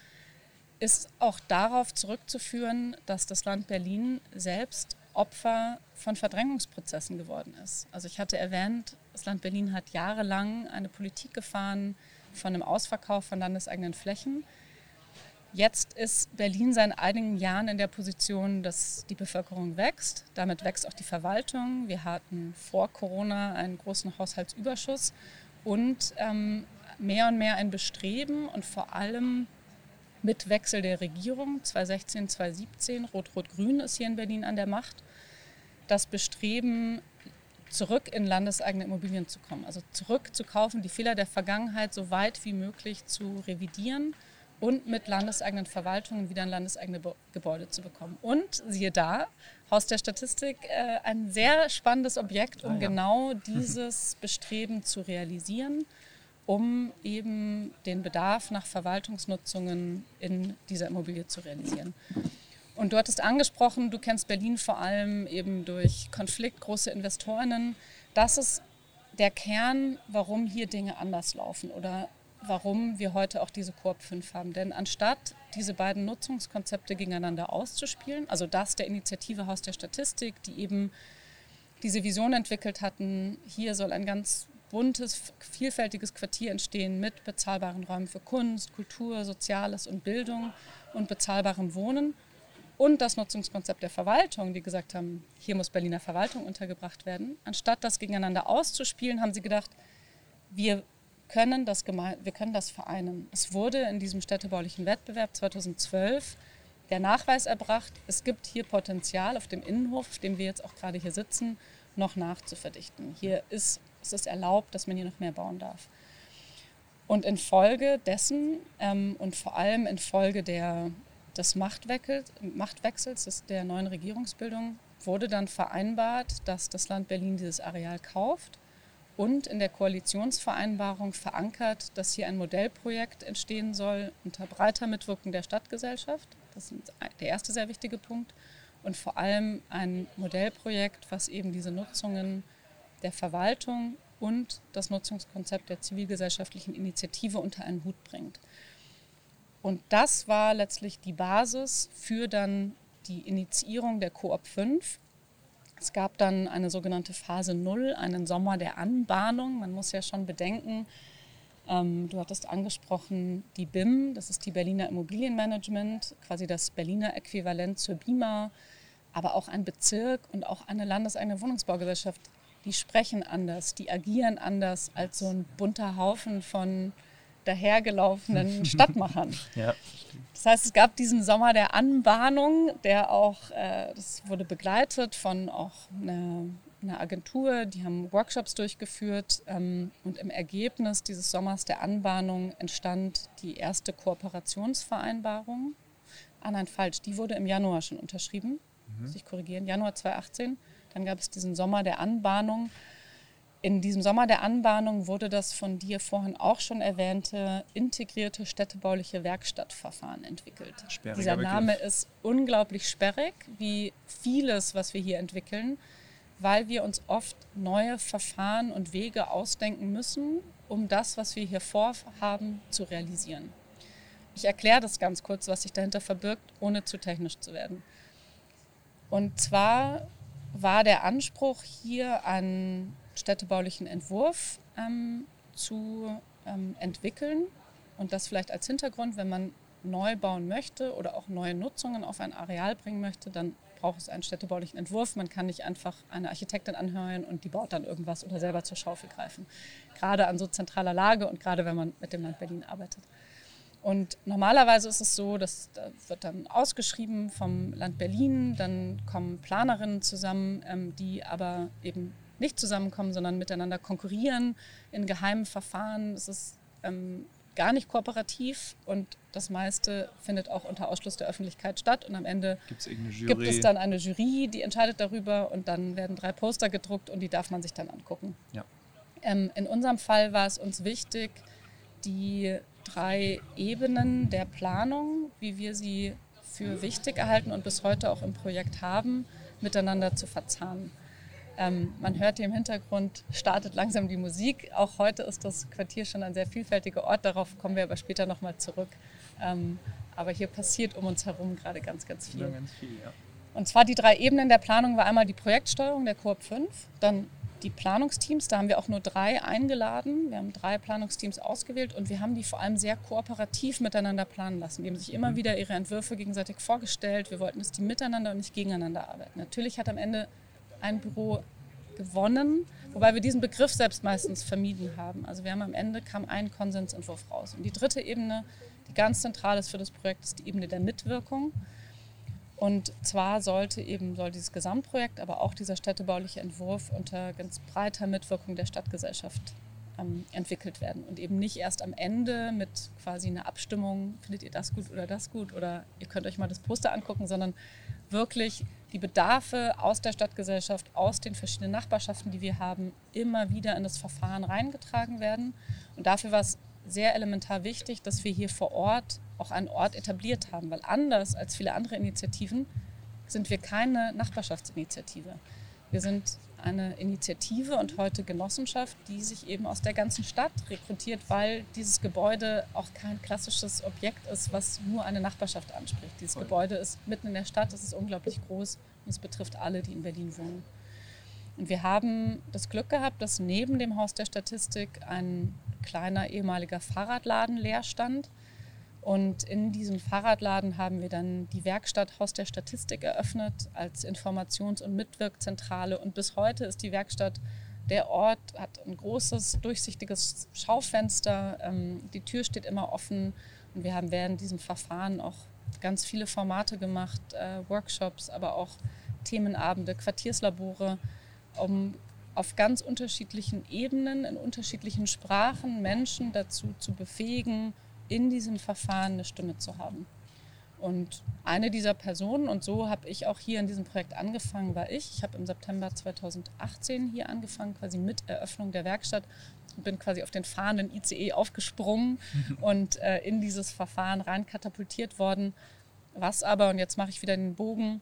[0.80, 7.88] ist auch darauf zurückzuführen, dass das Land Berlin selbst Opfer von Verdrängungsprozessen geworden ist.
[7.92, 11.96] Also ich hatte erwähnt, das Land Berlin hat jahrelang eine Politik gefahren
[12.34, 14.44] von einem Ausverkauf von landeseigenen Flächen
[15.54, 20.26] Jetzt ist Berlin seit einigen Jahren in der Position, dass die Bevölkerung wächst.
[20.36, 21.88] Damit wächst auch die Verwaltung.
[21.88, 25.14] Wir hatten vor Corona einen großen Haushaltsüberschuss
[25.64, 26.66] und ähm,
[27.00, 29.48] mehr und mehr ein Bestreben und vor allem
[30.22, 34.98] mit Wechsel der Regierung 2016, 2017, Rot-Rot-Grün ist hier in Berlin an der Macht,
[35.88, 37.02] das Bestreben,
[37.70, 39.66] zurück in landeseigene Immobilien zu kommen.
[39.66, 44.16] Also zurück zu kaufen, die Fehler der Vergangenheit so weit wie möglich zu revidieren
[44.60, 47.00] und mit landeseigenen Verwaltungen wieder ein landeseigene
[47.32, 48.18] Gebäude zu bekommen.
[48.22, 49.28] Und siehe da,
[49.70, 52.88] Haus der Statistik, äh, ein sehr spannendes Objekt, um ah, ja.
[52.88, 55.86] genau dieses Bestreben zu realisieren,
[56.46, 61.94] um eben den Bedarf nach Verwaltungsnutzungen in dieser Immobilie zu realisieren.
[62.78, 67.76] Und du hattest angesprochen, du kennst Berlin vor allem eben durch Konflikt, große Investorinnen.
[68.14, 68.62] Das ist
[69.18, 72.08] der Kern, warum hier Dinge anders laufen oder
[72.44, 74.54] warum wir heute auch diese Koop 5 haben.
[74.54, 80.60] Denn anstatt diese beiden Nutzungskonzepte gegeneinander auszuspielen, also das der Initiative Haus der Statistik, die
[80.60, 80.92] eben
[81.82, 88.08] diese Vision entwickelt hatten, hier soll ein ganz buntes, vielfältiges Quartier entstehen mit bezahlbaren Räumen
[88.08, 90.54] für Kunst, Kultur, Soziales und Bildung
[90.94, 92.14] und bezahlbarem Wohnen.
[92.78, 97.38] Und das Nutzungskonzept der Verwaltung, die gesagt haben, hier muss Berliner Verwaltung untergebracht werden.
[97.44, 99.72] Anstatt das gegeneinander auszuspielen, haben sie gedacht,
[100.52, 100.84] wir
[101.28, 103.28] können das, wir können das vereinen.
[103.32, 106.38] Es wurde in diesem städtebaulichen Wettbewerb 2012
[106.90, 110.74] der Nachweis erbracht, es gibt hier Potenzial auf dem Innenhof, auf dem wir jetzt auch
[110.76, 111.58] gerade hier sitzen,
[111.98, 113.14] noch nachzuverdichten.
[113.20, 115.88] Hier ist es ist erlaubt, dass man hier noch mehr bauen darf.
[117.08, 120.92] Und infolge dessen ähm, und vor allem infolge der,
[121.38, 128.00] des Machtwechsels, des, der neuen Regierungsbildung wurde dann vereinbart, dass das Land Berlin dieses Areal
[128.00, 128.58] kauft
[129.16, 135.44] und in der Koalitionsvereinbarung verankert, dass hier ein Modellprojekt entstehen soll unter breiter Mitwirkung der
[135.44, 136.30] Stadtgesellschaft.
[136.54, 138.34] Das ist der erste sehr wichtige Punkt.
[138.84, 142.44] Und vor allem ein Modellprojekt, was eben diese Nutzungen
[143.02, 148.40] der Verwaltung und das Nutzungskonzept der zivilgesellschaftlichen Initiative unter einen Hut bringt.
[149.68, 152.72] Und das war letztlich die Basis für dann
[153.08, 154.98] die Initiierung der Coop 5,
[155.78, 159.60] es gab dann eine sogenannte Phase 0, einen Sommer der Anbahnung.
[159.60, 160.88] Man muss ja schon bedenken,
[161.68, 167.78] ähm, du hattest angesprochen, die BIM, das ist die Berliner Immobilienmanagement, quasi das Berliner Äquivalent
[167.78, 168.52] zur BIMA,
[169.12, 172.22] aber auch ein Bezirk und auch eine landeseigene Wohnungsbaugesellschaft,
[172.64, 176.94] die sprechen anders, die agieren anders als so ein bunter Haufen von
[177.48, 179.36] dahergelaufenen Stadtmachern.
[179.56, 179.74] ja.
[180.34, 185.50] Das heißt, es gab diesen Sommer der Anbahnung, der auch, äh, das wurde begleitet von
[185.50, 186.46] auch einer,
[186.84, 193.32] einer Agentur, die haben Workshops durchgeführt ähm, und im Ergebnis dieses Sommers der Anbahnung entstand
[193.42, 195.74] die erste Kooperationsvereinbarung.
[196.40, 198.60] Ah nein, falsch, die wurde im Januar schon unterschrieben,
[198.96, 199.02] mhm.
[199.02, 200.58] muss ich korrigieren, Januar 2018.
[200.94, 202.70] Dann gab es diesen Sommer der Anbahnung
[203.62, 209.24] in diesem Sommer der Anbahnung wurde das von dir vorhin auch schon erwähnte integrierte städtebauliche
[209.24, 210.76] Werkstattverfahren entwickelt.
[210.90, 211.88] Sperriger Dieser Name Begriff.
[211.88, 215.78] ist unglaublich sperrig, wie vieles, was wir hier entwickeln,
[216.40, 220.40] weil wir uns oft neue Verfahren und Wege ausdenken müssen,
[220.70, 223.52] um das, was wir hier vorhaben, zu realisieren.
[224.36, 227.82] Ich erkläre das ganz kurz, was sich dahinter verbirgt, ohne zu technisch zu werden.
[229.10, 230.08] Und zwar
[230.54, 237.44] war der Anspruch hier an städtebaulichen Entwurf ähm, zu ähm, entwickeln.
[237.98, 239.52] Und das vielleicht als Hintergrund, wenn man
[239.84, 244.10] neu bauen möchte oder auch neue Nutzungen auf ein Areal bringen möchte, dann braucht es
[244.10, 245.16] einen städtebaulichen Entwurf.
[245.16, 248.78] Man kann nicht einfach eine Architektin anhören und die baut dann irgendwas oder selber zur
[248.78, 249.46] Schaufel greifen.
[249.98, 253.04] Gerade an so zentraler Lage und gerade wenn man mit dem Land Berlin arbeitet.
[253.82, 259.40] Und normalerweise ist es so, dass da wird dann ausgeschrieben vom Land Berlin, dann kommen
[259.40, 264.56] Planerinnen zusammen, ähm, die aber eben nicht zusammenkommen, sondern miteinander konkurrieren
[264.92, 266.14] in geheimen Verfahren.
[266.14, 271.80] Es ist ähm, gar nicht kooperativ und das meiste findet auch unter Ausschluss der Öffentlichkeit
[271.80, 272.06] statt.
[272.06, 272.60] Und am Ende
[273.26, 277.20] gibt es dann eine Jury, die entscheidet darüber und dann werden drei Poster gedruckt und
[277.20, 278.36] die darf man sich dann angucken.
[278.54, 278.64] Ja.
[279.24, 281.32] Ähm, in unserem Fall war es uns wichtig,
[282.06, 288.22] die drei Ebenen der Planung, wie wir sie für wichtig erhalten und bis heute auch
[288.22, 289.26] im Projekt haben,
[289.62, 290.92] miteinander zu verzahnen.
[291.58, 294.72] Ähm, man hört hier im Hintergrund, startet langsam die Musik.
[294.76, 297.26] Auch heute ist das Quartier schon ein sehr vielfältiger Ort.
[297.26, 298.90] Darauf kommen wir aber später nochmal zurück.
[299.42, 299.80] Ähm,
[300.16, 302.42] aber hier passiert um uns herum gerade ganz, ganz viel.
[302.42, 303.12] Ja, ganz viel ja.
[303.54, 307.28] Und zwar die drei Ebenen der Planung war einmal die Projektsteuerung der Coop 5, dann
[307.64, 310.30] die Planungsteams, da haben wir auch nur drei eingeladen.
[310.30, 314.60] Wir haben drei Planungsteams ausgewählt und wir haben die vor allem sehr kooperativ miteinander planen
[314.60, 314.84] lassen.
[314.84, 315.36] Die haben sich immer mhm.
[315.38, 317.32] wieder ihre Entwürfe gegenseitig vorgestellt.
[317.32, 319.40] Wir wollten, dass die miteinander und nicht gegeneinander arbeiten.
[319.40, 320.28] Natürlich hat am Ende
[320.82, 321.44] ein Büro
[321.96, 325.26] gewonnen, wobei wir diesen Begriff selbst meistens vermieden haben.
[325.26, 327.56] Also wir haben am Ende kam ein Konsensentwurf raus.
[327.56, 328.44] Und die dritte Ebene,
[328.88, 331.52] die ganz zentral ist für das Projekt, ist die Ebene der Mitwirkung.
[332.56, 338.08] Und zwar sollte eben soll dieses Gesamtprojekt, aber auch dieser städtebauliche Entwurf unter ganz breiter
[338.08, 339.54] Mitwirkung der Stadtgesellschaft
[340.00, 342.70] ähm, entwickelt werden und eben nicht erst am Ende mit
[343.04, 346.48] quasi einer Abstimmung, findet ihr das gut oder das gut oder ihr könnt euch mal
[346.48, 347.54] das Poster angucken, sondern
[348.10, 353.76] wirklich die Bedarfe aus der Stadtgesellschaft, aus den verschiedenen Nachbarschaften, die wir haben, immer wieder
[353.76, 355.54] in das Verfahren reingetragen werden.
[355.96, 359.96] Und dafür war es sehr elementar wichtig, dass wir hier vor Ort auch einen Ort
[359.96, 362.66] etabliert haben, weil anders als viele andere Initiativen
[363.28, 365.34] sind wir keine Nachbarschaftsinitiative.
[365.92, 371.22] Wir sind eine Initiative und heute Genossenschaft, die sich eben aus der ganzen Stadt rekrutiert,
[371.28, 376.14] weil dieses Gebäude auch kein klassisches Objekt ist, was nur eine Nachbarschaft anspricht.
[376.20, 376.44] Dieses Voll.
[376.44, 379.94] Gebäude ist mitten in der Stadt, es ist unglaublich groß und es betrifft alle, die
[379.94, 380.64] in Berlin wohnen.
[381.58, 386.80] Und wir haben das Glück gehabt, dass neben dem Haus der Statistik ein kleiner ehemaliger
[386.80, 388.30] Fahrradladen leer stand.
[389.08, 394.84] Und in diesem Fahrradladen haben wir dann die Werkstatt Haus der Statistik eröffnet als Informations-
[394.84, 395.98] und Mitwirkzentrale.
[395.98, 397.40] Und bis heute ist die Werkstatt
[397.90, 401.58] der Ort hat ein großes, durchsichtiges Schaufenster.
[401.62, 403.32] Ähm, die Tür steht immer offen.
[403.74, 405.38] Und wir haben während diesem Verfahren auch
[405.80, 408.72] ganz viele Formate gemacht, äh, Workshops, aber auch
[409.24, 410.98] Themenabende, Quartierslabore,
[411.56, 411.94] um
[412.36, 417.74] auf ganz unterschiedlichen Ebenen, in unterschiedlichen Sprachen Menschen dazu zu befähigen,
[418.10, 420.06] in diesem Verfahren eine Stimme zu haben.
[420.80, 424.92] Und eine dieser Personen, und so habe ich auch hier in diesem Projekt angefangen, war
[424.92, 425.12] ich.
[425.16, 429.24] Ich habe im September 2018 hier angefangen, quasi mit Eröffnung der Werkstatt
[429.76, 432.20] und bin quasi auf den fahrenden ICE aufgesprungen
[432.62, 435.54] und äh, in dieses Verfahren rein katapultiert worden.
[436.14, 438.02] Was aber, und jetzt mache ich wieder den Bogen,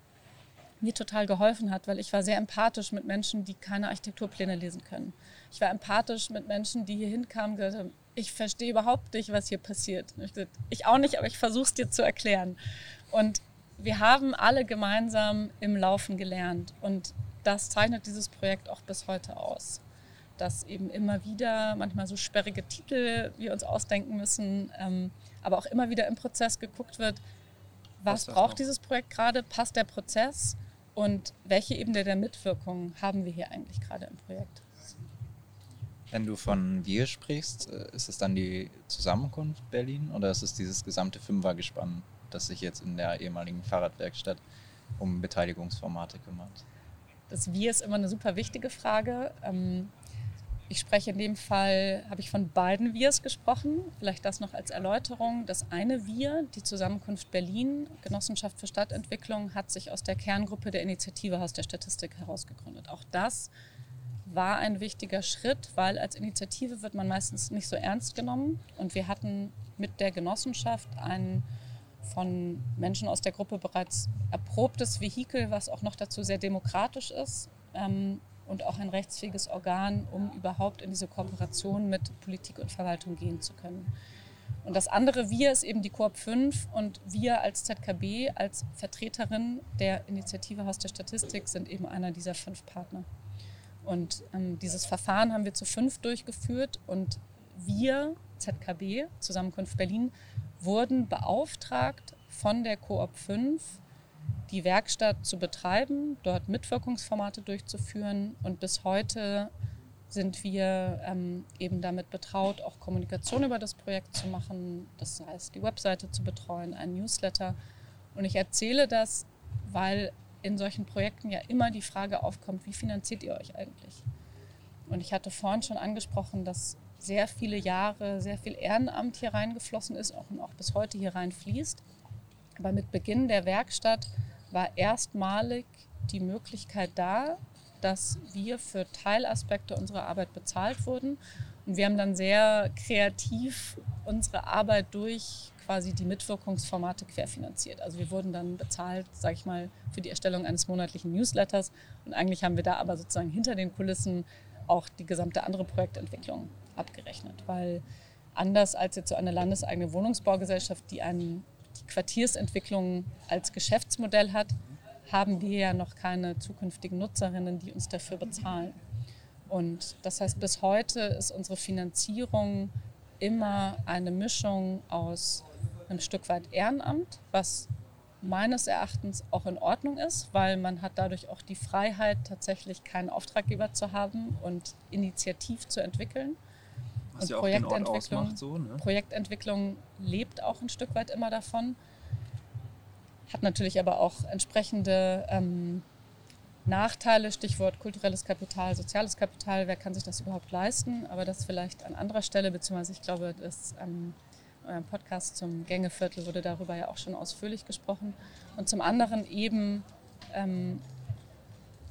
[0.81, 4.83] mir total geholfen hat, weil ich war sehr empathisch mit Menschen, die keine Architekturpläne lesen
[4.83, 5.13] können.
[5.51, 9.31] Ich war empathisch mit Menschen, die hier hinkamen und gesagt haben, ich verstehe überhaupt nicht,
[9.31, 10.13] was hier passiert.
[10.17, 12.57] Ich, gesagt, ich auch nicht, aber ich versuche es dir zu erklären.
[13.11, 13.41] Und
[13.77, 16.73] wir haben alle gemeinsam im Laufen gelernt.
[16.81, 19.81] Und das zeichnet dieses Projekt auch bis heute aus.
[20.37, 25.65] Dass eben immer wieder manchmal so sperrige Titel wir uns ausdenken müssen, ähm, aber auch
[25.65, 27.21] immer wieder im Prozess geguckt wird,
[28.03, 28.53] was braucht noch?
[28.55, 30.57] dieses Projekt gerade, passt der Prozess
[30.93, 34.61] und welche Ebene der Mitwirkung haben wir hier eigentlich gerade im Projekt.
[36.15, 40.53] Wenn du von wir sprichst, äh, ist es dann die Zusammenkunft Berlin oder ist es
[40.53, 44.37] dieses gesamte Fünfergespann, das sich jetzt in der ehemaligen Fahrradwerkstatt
[44.97, 46.63] um Beteiligungsformate kümmert?
[47.29, 49.33] Das Wir ist immer eine super wichtige Frage.
[49.43, 49.89] Ähm,
[50.69, 53.81] ich spreche in dem Fall, habe ich von beiden Wirs gesprochen.
[53.99, 55.45] Vielleicht das noch als Erläuterung.
[55.45, 60.81] Das eine Wir, die Zusammenkunft Berlin, Genossenschaft für Stadtentwicklung, hat sich aus der Kerngruppe der
[60.81, 62.87] Initiative Haus der Statistik herausgegründet.
[62.87, 63.51] Auch das
[64.35, 68.59] war ein wichtiger Schritt, weil als Initiative wird man meistens nicht so ernst genommen.
[68.77, 71.43] Und wir hatten mit der Genossenschaft ein
[72.13, 77.49] von Menschen aus der Gruppe bereits erprobtes Vehikel, was auch noch dazu sehr demokratisch ist
[77.73, 83.15] ähm, und auch ein rechtsfähiges Organ, um überhaupt in diese Kooperation mit Politik und Verwaltung
[83.15, 83.91] gehen zu können.
[84.63, 89.61] Und das andere Wir ist eben die Koop 5 und wir als ZKB, als Vertreterin
[89.79, 93.03] der Initiative Haus der Statistik sind eben einer dieser fünf Partner.
[93.85, 97.19] Und ähm, dieses Verfahren haben wir zu fünf durchgeführt und
[97.57, 100.11] wir, ZKB, Zusammenkunft Berlin,
[100.59, 103.61] wurden beauftragt von der Koop 5,
[104.51, 109.49] die Werkstatt zu betreiben, dort Mitwirkungsformate durchzuführen und bis heute
[110.07, 115.55] sind wir ähm, eben damit betraut, auch Kommunikation über das Projekt zu machen, das heißt
[115.55, 117.55] die Webseite zu betreuen, ein Newsletter.
[118.13, 119.25] Und ich erzähle das,
[119.71, 120.11] weil
[120.45, 124.03] in solchen Projekten ja immer die Frage aufkommt, wie finanziert ihr euch eigentlich?
[124.87, 129.95] Und ich hatte vorhin schon angesprochen, dass sehr viele Jahre sehr viel Ehrenamt hier reingeflossen
[129.95, 131.81] ist und auch bis heute hier reinfließt.
[132.59, 134.07] Aber mit Beginn der Werkstatt
[134.51, 135.65] war erstmalig
[136.11, 137.37] die Möglichkeit da,
[137.81, 141.17] dass wir für Teilaspekte unserer Arbeit bezahlt wurden.
[141.65, 147.81] Und wir haben dann sehr kreativ unsere Arbeit durch quasi die Mitwirkungsformate querfinanziert.
[147.81, 151.71] Also wir wurden dann bezahlt, sage ich mal, für die Erstellung eines monatlichen Newsletters.
[152.05, 154.25] Und eigentlich haben wir da aber sozusagen hinter den Kulissen
[154.67, 157.43] auch die gesamte andere Projektentwicklung abgerechnet.
[157.47, 157.81] Weil
[158.33, 161.43] anders als jetzt so eine landeseigene Wohnungsbaugesellschaft, die einen,
[161.79, 164.47] die Quartiersentwicklung als Geschäftsmodell hat,
[165.11, 168.73] haben wir ja noch keine zukünftigen Nutzerinnen, die uns dafür bezahlen.
[169.49, 172.69] Und das heißt, bis heute ist unsere Finanzierung
[173.19, 175.43] immer eine Mischung aus
[175.89, 177.67] ein Stück weit Ehrenamt, was
[178.21, 183.09] meines Erachtens auch in Ordnung ist, weil man hat dadurch auch die Freiheit, tatsächlich keinen
[183.09, 186.35] Auftraggeber zu haben und initiativ zu entwickeln.
[187.13, 188.77] Was und ja Projektentwicklung, ausmacht, so, ne?
[188.77, 191.75] Projektentwicklung lebt auch ein Stück weit immer davon,
[193.31, 195.81] hat natürlich aber auch entsprechende ähm,
[196.65, 201.05] Nachteile, Stichwort kulturelles Kapital, soziales Kapital, wer kann sich das überhaupt leisten?
[201.07, 204.13] Aber das vielleicht an anderer Stelle, beziehungsweise ich glaube, das ähm,
[204.65, 208.13] eurem Podcast zum Gängeviertel wurde darüber ja auch schon ausführlich gesprochen.
[208.57, 209.83] Und zum anderen eben
[210.33, 210.81] ähm,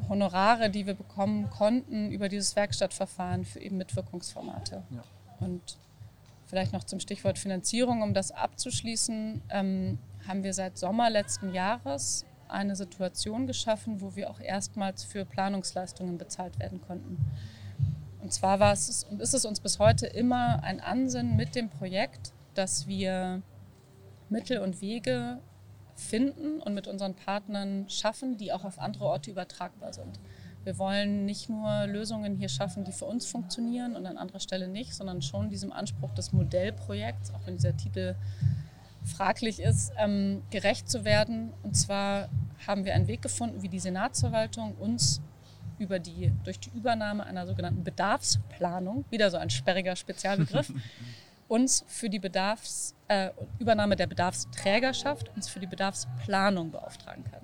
[0.08, 4.82] Honorare, die wir bekommen konnten über dieses Werkstattverfahren für eben Mitwirkungsformate.
[4.90, 5.04] Ja.
[5.40, 5.78] Und
[6.46, 12.24] vielleicht noch zum Stichwort Finanzierung, um das abzuschließen, ähm, haben wir seit Sommer letzten Jahres
[12.48, 17.18] eine Situation geschaffen, wo wir auch erstmals für Planungsleistungen bezahlt werden konnten.
[18.20, 21.68] Und zwar war es und ist es uns bis heute immer ein Ansinnen mit dem
[21.68, 23.42] Projekt, dass wir
[24.28, 25.40] Mittel und Wege
[25.96, 30.18] finden und mit unseren Partnern schaffen, die auch auf andere Orte übertragbar sind.
[30.64, 34.66] Wir wollen nicht nur Lösungen hier schaffen, die für uns funktionieren und an anderer Stelle
[34.66, 38.16] nicht, sondern schon diesem Anspruch des Modellprojekts, auch wenn dieser Titel
[39.04, 41.52] fraglich ist, ähm, gerecht zu werden.
[41.62, 42.30] Und zwar
[42.66, 45.20] haben wir einen Weg gefunden, wie die Senatsverwaltung uns
[45.78, 50.72] über die, durch die Übernahme einer sogenannten Bedarfsplanung, wieder so ein sperriger Spezialbegriff,
[51.48, 57.42] uns für die Bedarfs, äh, Übernahme der Bedarfsträgerschaft uns für die Bedarfsplanung beauftragen kann.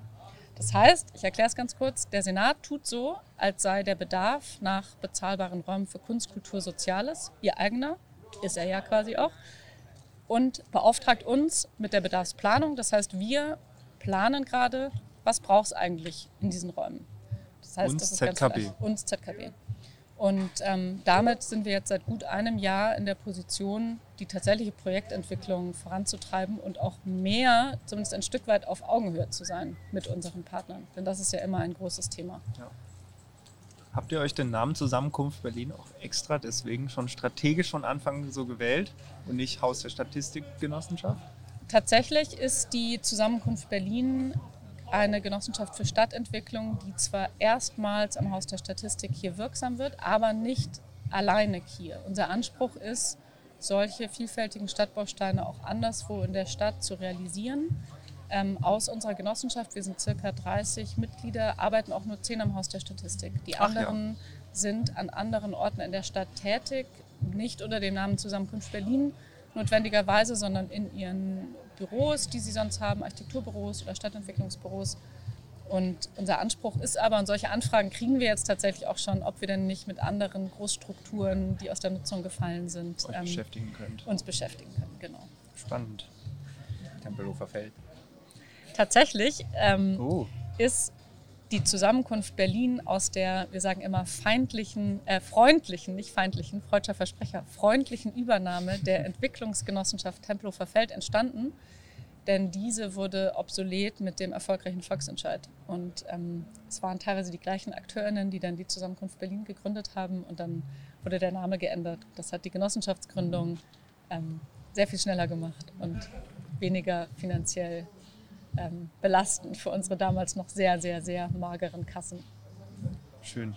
[0.56, 4.60] Das heißt, ich erkläre es ganz kurz, der Senat tut so, als sei der Bedarf
[4.60, 7.96] nach bezahlbaren Räumen für Kunst, Kultur, Soziales ihr eigener,
[8.42, 9.32] ist er ja quasi auch,
[10.28, 12.76] und beauftragt uns mit der Bedarfsplanung.
[12.76, 13.58] Das heißt, wir
[14.00, 14.90] planen gerade,
[15.24, 17.06] was braucht es eigentlich in diesen Räumen.
[17.62, 18.72] Das heißt, uns das ist ZKB.
[18.80, 19.52] uns ZKB.
[20.20, 24.70] Und ähm, damit sind wir jetzt seit gut einem Jahr in der Position, die tatsächliche
[24.70, 30.42] Projektentwicklung voranzutreiben und auch mehr, zumindest ein Stück weit auf Augenhöhe zu sein mit unseren
[30.42, 30.87] Partnern.
[30.94, 32.42] Denn das ist ja immer ein großes Thema.
[32.59, 32.70] Ja.
[33.94, 38.44] Habt ihr euch den Namen Zusammenkunft Berlin auch extra deswegen schon strategisch von Anfang so
[38.44, 38.92] gewählt
[39.26, 41.22] und nicht Haus der Statistikgenossenschaft?
[41.66, 44.35] Tatsächlich ist die Zusammenkunft Berlin
[44.92, 50.33] eine Genossenschaft für Stadtentwicklung, die zwar erstmals am Haus der Statistik hier wirksam wird, aber
[50.33, 50.70] nicht
[51.11, 52.00] alleine hier.
[52.07, 53.18] Unser Anspruch ist,
[53.59, 57.68] solche vielfältigen Stadtbausteine auch anderswo in der Stadt zu realisieren.
[58.31, 62.68] Ähm, aus unserer Genossenschaft, wir sind circa 30 Mitglieder, arbeiten auch nur 10 am Haus
[62.68, 63.44] der Statistik.
[63.44, 64.16] Die anderen ja.
[64.53, 66.87] sind an anderen Orten in der Stadt tätig,
[67.33, 69.12] nicht unter dem Namen Zusammenkunft Berlin
[69.55, 74.98] notwendigerweise, sondern in ihren Büros, die sie sonst haben, Architekturbüros oder Stadtentwicklungsbüros.
[75.68, 79.40] Und unser Anspruch ist aber, und solche Anfragen kriegen wir jetzt tatsächlich auch schon, ob
[79.40, 83.72] wir denn nicht mit anderen Großstrukturen, die aus der Nutzung gefallen sind, ähm, beschäftigen
[84.04, 84.96] uns beschäftigen können.
[84.98, 85.22] Genau.
[85.54, 86.08] Spannend.
[87.02, 87.72] Tempelhofer Feld.
[88.74, 90.26] Tatsächlich ähm, oh.
[90.58, 90.92] ist
[91.50, 97.44] die Zusammenkunft Berlin aus der, wir sagen immer, feindlichen, äh, freundlichen, nicht feindlichen, freudscher Versprecher,
[97.44, 101.52] freundlichen Übernahme der Entwicklungsgenossenschaft Tempelhofer Feld entstanden.
[102.26, 105.48] Denn diese wurde obsolet mit dem erfolgreichen Volksentscheid.
[105.66, 110.22] Und ähm, es waren teilweise die gleichen Akteurinnen, die dann die Zusammenkunft Berlin gegründet haben.
[110.24, 110.62] Und dann
[111.02, 112.00] wurde der Name geändert.
[112.14, 113.58] Das hat die Genossenschaftsgründung
[114.10, 114.40] ähm,
[114.72, 116.08] sehr viel schneller gemacht und
[116.60, 117.86] weniger finanziell
[118.56, 122.22] ähm, belastend für unsere damals noch sehr, sehr, sehr mageren Kassen.
[123.22, 123.54] Schön.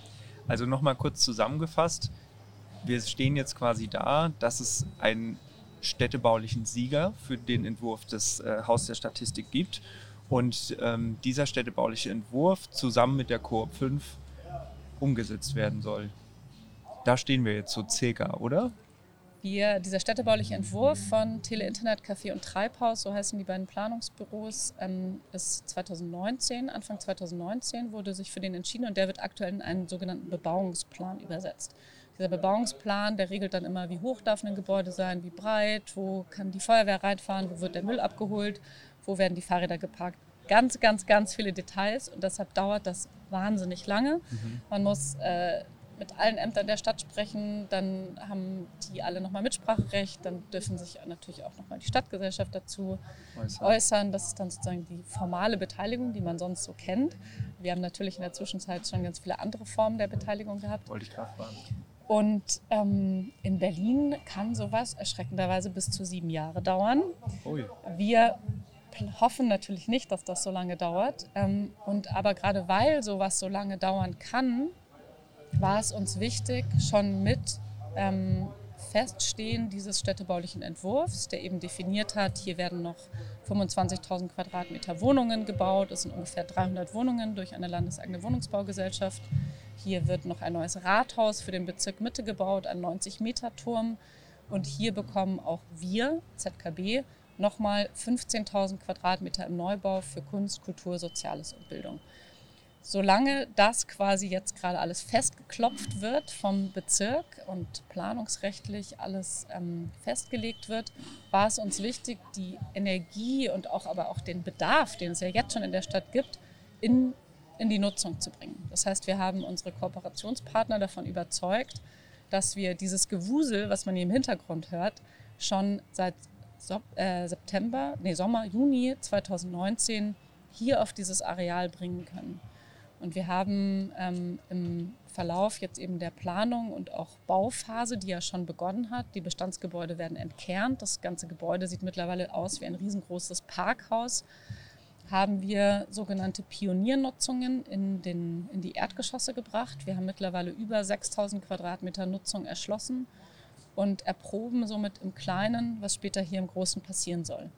[0.47, 2.11] Also nochmal kurz zusammengefasst.
[2.83, 5.39] Wir stehen jetzt quasi da, dass es einen
[5.81, 9.81] städtebaulichen Sieger für den Entwurf des äh, Haus der Statistik gibt.
[10.29, 14.03] Und ähm, dieser städtebauliche Entwurf zusammen mit der Coop 5
[14.99, 16.09] umgesetzt werden soll.
[17.05, 18.71] Da stehen wir jetzt so circa, oder?
[19.43, 24.73] Wir, dieser städtebauliche Entwurf von Tele Internet Café und Treibhaus, so heißen die beiden Planungsbüros,
[24.79, 29.61] ähm, ist 2019, Anfang 2019 wurde sich für den entschieden und der wird aktuell in
[29.61, 31.75] einen sogenannten Bebauungsplan übersetzt.
[32.17, 36.25] Dieser Bebauungsplan, der regelt dann immer, wie hoch darf ein Gebäude sein, wie breit, wo
[36.29, 38.61] kann die Feuerwehr reinfahren, wo wird der Müll abgeholt,
[39.03, 40.17] wo werden die Fahrräder geparkt.
[40.47, 44.21] Ganz, ganz, ganz viele Details und deshalb dauert das wahnsinnig lange.
[44.31, 44.61] Mhm.
[44.69, 45.65] Man muss äh,
[46.03, 50.99] mit allen Ämtern der Stadt sprechen, dann haben die alle nochmal Mitspracherecht, dann dürfen sich
[51.07, 52.99] natürlich auch nochmal die Stadtgesellschaft dazu
[53.41, 53.67] äußern.
[53.67, 54.11] äußern.
[54.11, 57.15] Das ist dann sozusagen die formale Beteiligung, die man sonst so kennt.
[57.59, 60.89] Wir haben natürlich in der Zwischenzeit schon ganz viele andere Formen der Beteiligung gehabt.
[60.89, 61.55] Wollte ich gerade fragen.
[62.05, 67.01] Und ähm, in Berlin kann sowas erschreckenderweise bis zu sieben Jahre dauern.
[67.45, 67.65] Ui.
[67.95, 68.37] Wir
[69.21, 71.27] hoffen natürlich nicht, dass das so lange dauert.
[71.33, 74.69] Ähm, und aber gerade weil sowas so lange dauern kann,
[75.59, 77.59] war es uns wichtig, schon mit
[77.95, 78.47] ähm,
[78.91, 82.97] Feststehen dieses städtebaulichen Entwurfs, der eben definiert hat, hier werden noch
[83.47, 85.91] 25.000 Quadratmeter Wohnungen gebaut.
[85.91, 89.21] Es sind ungefähr 300 Wohnungen durch eine landeseigene Wohnungsbaugesellschaft.
[89.83, 93.97] Hier wird noch ein neues Rathaus für den Bezirk Mitte gebaut, ein 90-Meter-Turm.
[94.49, 97.03] Und hier bekommen auch wir, ZKB,
[97.37, 101.99] nochmal 15.000 Quadratmeter im Neubau für Kunst, Kultur, Soziales und Bildung.
[102.85, 110.67] Solange das quasi jetzt gerade alles festgeklopft wird vom Bezirk und planungsrechtlich alles ähm, festgelegt
[110.67, 110.91] wird,
[111.31, 115.29] war es uns wichtig, die Energie und auch aber auch den Bedarf, den es ja
[115.29, 116.39] jetzt schon in der Stadt gibt,
[116.81, 117.13] in,
[117.57, 118.67] in die Nutzung zu bringen.
[118.69, 121.81] Das heißt, wir haben unsere Kooperationspartner davon überzeugt,
[122.31, 125.01] dass wir dieses Gewusel, was man hier im Hintergrund hört,
[125.39, 126.15] schon seit
[126.57, 130.15] so äh, September, nee, Sommer, Juni 2019
[130.51, 132.41] hier auf dieses Areal bringen können.
[133.03, 138.21] Und wir haben ähm, im Verlauf jetzt eben der Planung und auch Bauphase, die ja
[138.21, 140.81] schon begonnen hat, die Bestandsgebäude werden entkernt.
[140.81, 144.23] Das ganze Gebäude sieht mittlerweile aus wie ein riesengroßes Parkhaus.
[145.11, 149.85] Haben wir sogenannte Pioniernutzungen in, den, in die Erdgeschosse gebracht.
[149.85, 153.05] Wir haben mittlerweile über 6000 Quadratmeter Nutzung erschlossen
[153.75, 157.49] und erproben somit im Kleinen, was später hier im Großen passieren soll.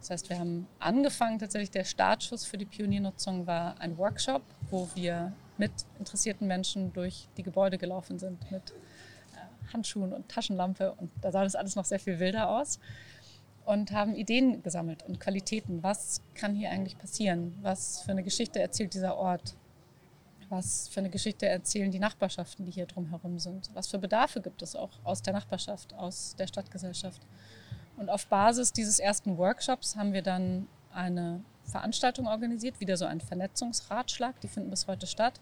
[0.00, 4.88] Das heißt, wir haben angefangen, tatsächlich der Startschuss für die Pioniernutzung war ein Workshop, wo
[4.94, 10.92] wir mit interessierten Menschen durch die Gebäude gelaufen sind, mit äh, Handschuhen und Taschenlampe.
[10.92, 12.78] Und da sah das alles noch sehr viel wilder aus.
[13.64, 15.82] Und haben Ideen gesammelt und Qualitäten.
[15.82, 17.58] Was kann hier eigentlich passieren?
[17.60, 19.56] Was für eine Geschichte erzählt dieser Ort?
[20.48, 23.68] Was für eine Geschichte erzählen die Nachbarschaften, die hier drumherum sind?
[23.74, 27.26] Was für Bedarfe gibt es auch aus der Nachbarschaft, aus der Stadtgesellschaft?
[27.98, 33.20] Und auf Basis dieses ersten Workshops haben wir dann eine Veranstaltung organisiert, wieder so ein
[33.20, 35.40] Vernetzungsratschlag, die finden bis heute statt.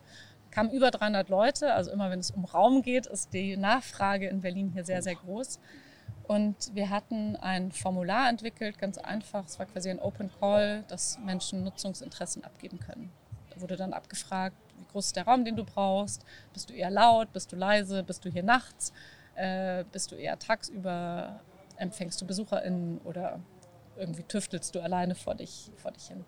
[0.51, 4.41] Kamen über 300 Leute, also immer wenn es um Raum geht, ist die Nachfrage in
[4.41, 5.61] Berlin hier sehr, sehr groß.
[6.27, 9.45] Und wir hatten ein Formular entwickelt, ganz einfach.
[9.47, 13.13] Es war quasi ein Open Call, dass Menschen Nutzungsinteressen abgeben können.
[13.51, 16.25] Da wurde dann abgefragt, wie groß ist der Raum, den du brauchst?
[16.53, 17.33] Bist du eher laut?
[17.33, 18.03] Bist du leise?
[18.03, 18.93] Bist du hier nachts?
[19.35, 21.41] Äh, bist du eher tagsüber?
[21.77, 23.41] Empfängst du BesucherInnen oder
[23.97, 26.25] irgendwie tüftelst du alleine vor dich, vor dich hin.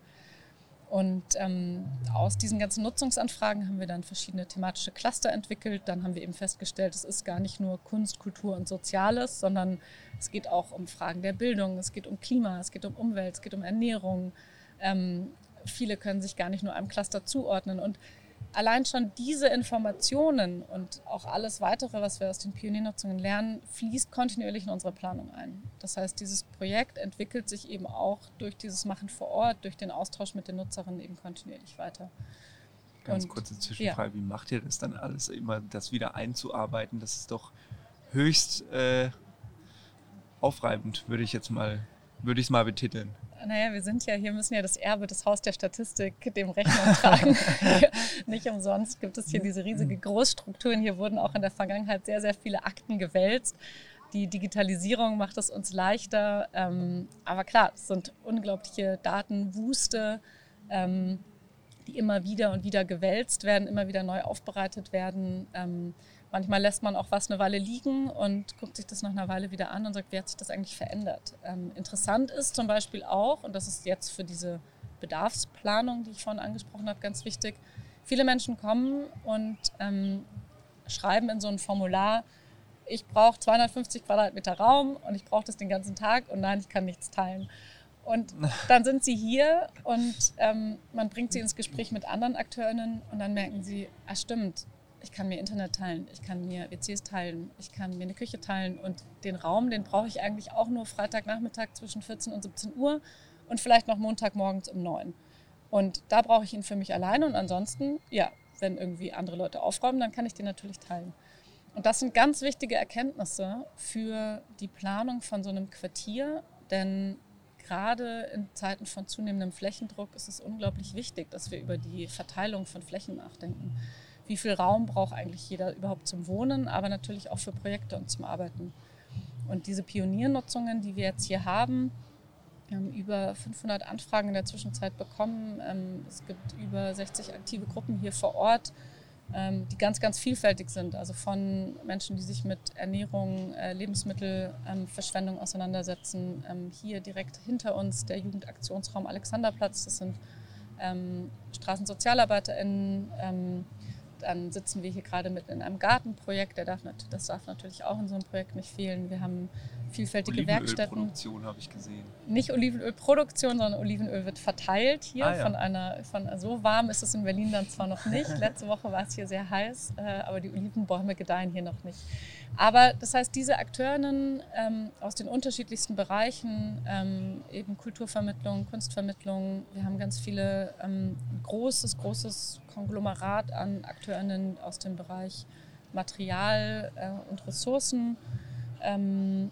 [0.91, 1.85] Und ähm,
[2.15, 5.83] aus diesen ganzen Nutzungsanfragen haben wir dann verschiedene thematische Cluster entwickelt.
[5.85, 9.81] Dann haben wir eben festgestellt, es ist gar nicht nur Kunst, Kultur und Soziales, sondern
[10.19, 13.35] es geht auch um Fragen der Bildung, es geht um Klima, es geht um Umwelt,
[13.35, 14.33] es geht um Ernährung.
[14.81, 15.33] Ähm,
[15.67, 17.81] viele können sich gar nicht nur einem Cluster zuordnen.
[17.81, 17.99] Und
[18.53, 24.11] allein schon diese Informationen und auch alles weitere, was wir aus den Pioniernutzungen lernen, fließt
[24.11, 25.63] kontinuierlich in unsere Planung ein.
[25.79, 29.91] Das heißt, dieses Projekt entwickelt sich eben auch durch dieses Machen vor Ort, durch den
[29.91, 32.11] Austausch mit den Nutzerinnen eben kontinuierlich weiter.
[33.05, 34.15] Ganz und, kurze Zwischenfrage, ja.
[34.15, 37.01] wie macht ihr das dann alles immer, das wieder einzuarbeiten?
[37.01, 37.53] Das ist doch
[38.13, 39.11] höchst äh,
[40.41, 41.81] aufreibend, würde ich jetzt mal,
[42.23, 43.15] würde ich es mal betiteln
[43.47, 46.95] naja, wir sind ja hier, müssen ja das Erbe des Haus der Statistik dem Rechnung
[46.95, 47.37] tragen.
[48.27, 50.81] Nicht umsonst gibt es hier diese riesige Großstrukturen.
[50.81, 53.57] Hier wurden auch in der Vergangenheit sehr, sehr viele Akten gewälzt.
[54.13, 56.49] Die Digitalisierung macht es uns leichter.
[56.53, 60.21] Ähm, aber klar, es sind unglaubliche Datenwuste,
[60.71, 61.19] ähm,
[61.87, 65.47] die immer wieder und wieder gewälzt werden, immer wieder neu aufbereitet werden.
[65.55, 65.95] Ähm,
[66.31, 69.51] Manchmal lässt man auch was eine Weile liegen und guckt sich das nach einer Weile
[69.51, 71.35] wieder an und sagt, wie hat sich das eigentlich verändert.
[71.43, 74.61] Ähm, interessant ist zum Beispiel auch, und das ist jetzt für diese
[75.01, 77.55] Bedarfsplanung, die ich vorhin angesprochen habe, ganz wichtig,
[78.05, 80.27] viele Menschen kommen und ähm,
[80.87, 82.25] schreiben in so ein Formular,
[82.87, 86.69] ich brauche 250 Quadratmeter Raum und ich brauche das den ganzen Tag und nein, ich
[86.69, 87.49] kann nichts teilen.
[88.05, 88.35] Und
[88.69, 93.19] dann sind sie hier und ähm, man bringt sie ins Gespräch mit anderen Akteurinnen und
[93.19, 94.67] dann merken sie, ah stimmt,
[95.01, 98.41] ich kann mir Internet teilen, ich kann mir WCs teilen, ich kann mir eine Küche
[98.41, 102.75] teilen und den Raum, den brauche ich eigentlich auch nur Freitagnachmittag zwischen 14 und 17
[102.77, 103.01] Uhr
[103.49, 105.15] und vielleicht noch Montagmorgens um 9.
[105.71, 109.63] Und da brauche ich ihn für mich alleine und ansonsten, ja, wenn irgendwie andere Leute
[109.63, 111.13] aufräumen, dann kann ich den natürlich teilen.
[111.75, 117.19] Und das sind ganz wichtige Erkenntnisse für die Planung von so einem Quartier, denn
[117.59, 122.67] gerade in Zeiten von zunehmendem Flächendruck ist es unglaublich wichtig, dass wir über die Verteilung
[122.67, 123.77] von Flächen nachdenken
[124.29, 128.11] wie viel Raum braucht eigentlich jeder überhaupt zum Wohnen, aber natürlich auch für Projekte und
[128.11, 128.73] zum Arbeiten.
[129.49, 131.91] Und diese Pioniernutzungen, die wir jetzt hier haben,
[132.69, 135.61] wir haben über 500 Anfragen in der Zwischenzeit bekommen.
[135.67, 138.75] Ähm, es gibt über 60 aktive Gruppen hier vor Ort,
[139.33, 140.95] ähm, die ganz, ganz vielfältig sind.
[140.95, 146.45] Also von Menschen, die sich mit Ernährung, äh, Lebensmittelverschwendung ähm, auseinandersetzen.
[146.83, 149.85] Hier direkt hinter uns der Jugendaktionsraum Alexanderplatz.
[149.85, 150.17] Das sind
[151.53, 153.65] StraßensozialarbeiterInnen,
[154.23, 156.57] dann sitzen wir hier gerade mit in einem Gartenprojekt.
[156.57, 159.11] Der darf, das darf natürlich auch in so einem Projekt nicht fehlen.
[159.11, 159.49] Wir haben
[159.91, 160.99] vielfältige Werkstätten.
[160.99, 162.05] Olivenölproduktion habe ich gesehen.
[162.27, 165.43] Nicht Olivenölproduktion, sondern Olivenöl wird verteilt hier ah, ja.
[165.43, 168.29] von einer, von, so warm ist es in Berlin dann zwar noch nicht.
[168.39, 171.99] Letzte Woche war es hier sehr heiß, äh, aber die Olivenbäume gedeihen hier noch nicht.
[172.57, 179.85] Aber das heißt, diese Akteurinnen ähm, aus den unterschiedlichsten Bereichen, ähm, eben Kulturvermittlung, Kunstvermittlung, wir
[179.85, 185.47] haben ganz viele ähm, großes, großes Konglomerat an Akteurinnen aus dem Bereich
[185.93, 188.17] Material äh, und Ressourcen,
[188.81, 189.51] ähm,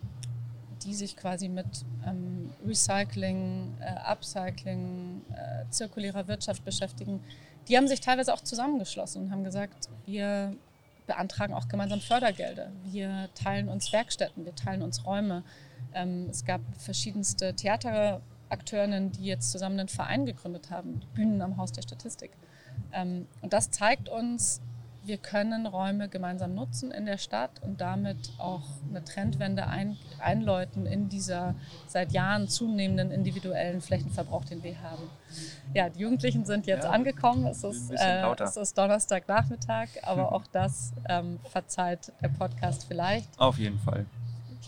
[0.85, 1.67] die sich quasi mit
[2.07, 7.21] ähm, Recycling, äh, Upcycling, äh, zirkulärer Wirtschaft beschäftigen.
[7.69, 10.55] Die haben sich teilweise auch zusammengeschlossen und haben gesagt, wir
[11.09, 12.71] beantragen auch gemeinsam Fördergelder.
[12.85, 15.43] Wir teilen uns Werkstätten, wir teilen uns Räume.
[15.95, 21.73] Ähm, es gab verschiedenste Theaterakteurinnen, die jetzt zusammen einen Verein gegründet haben, Bühnen am Haus
[21.73, 22.31] der Statistik.
[22.93, 24.61] Ähm, und das zeigt uns,
[25.07, 30.85] wir können Räume gemeinsam nutzen in der Stadt und damit auch eine Trendwende ein, einläuten
[30.87, 31.55] in dieser
[31.87, 35.05] seit Jahren zunehmenden individuellen Flächenverbrauch, den wir haben.
[35.75, 37.47] Ja, die Jugendlichen sind jetzt ja, angekommen.
[37.47, 43.29] Es ist, äh, es ist Donnerstagnachmittag, aber auch das ähm, verzeiht der Podcast vielleicht.
[43.39, 44.07] Auf jeden Fall.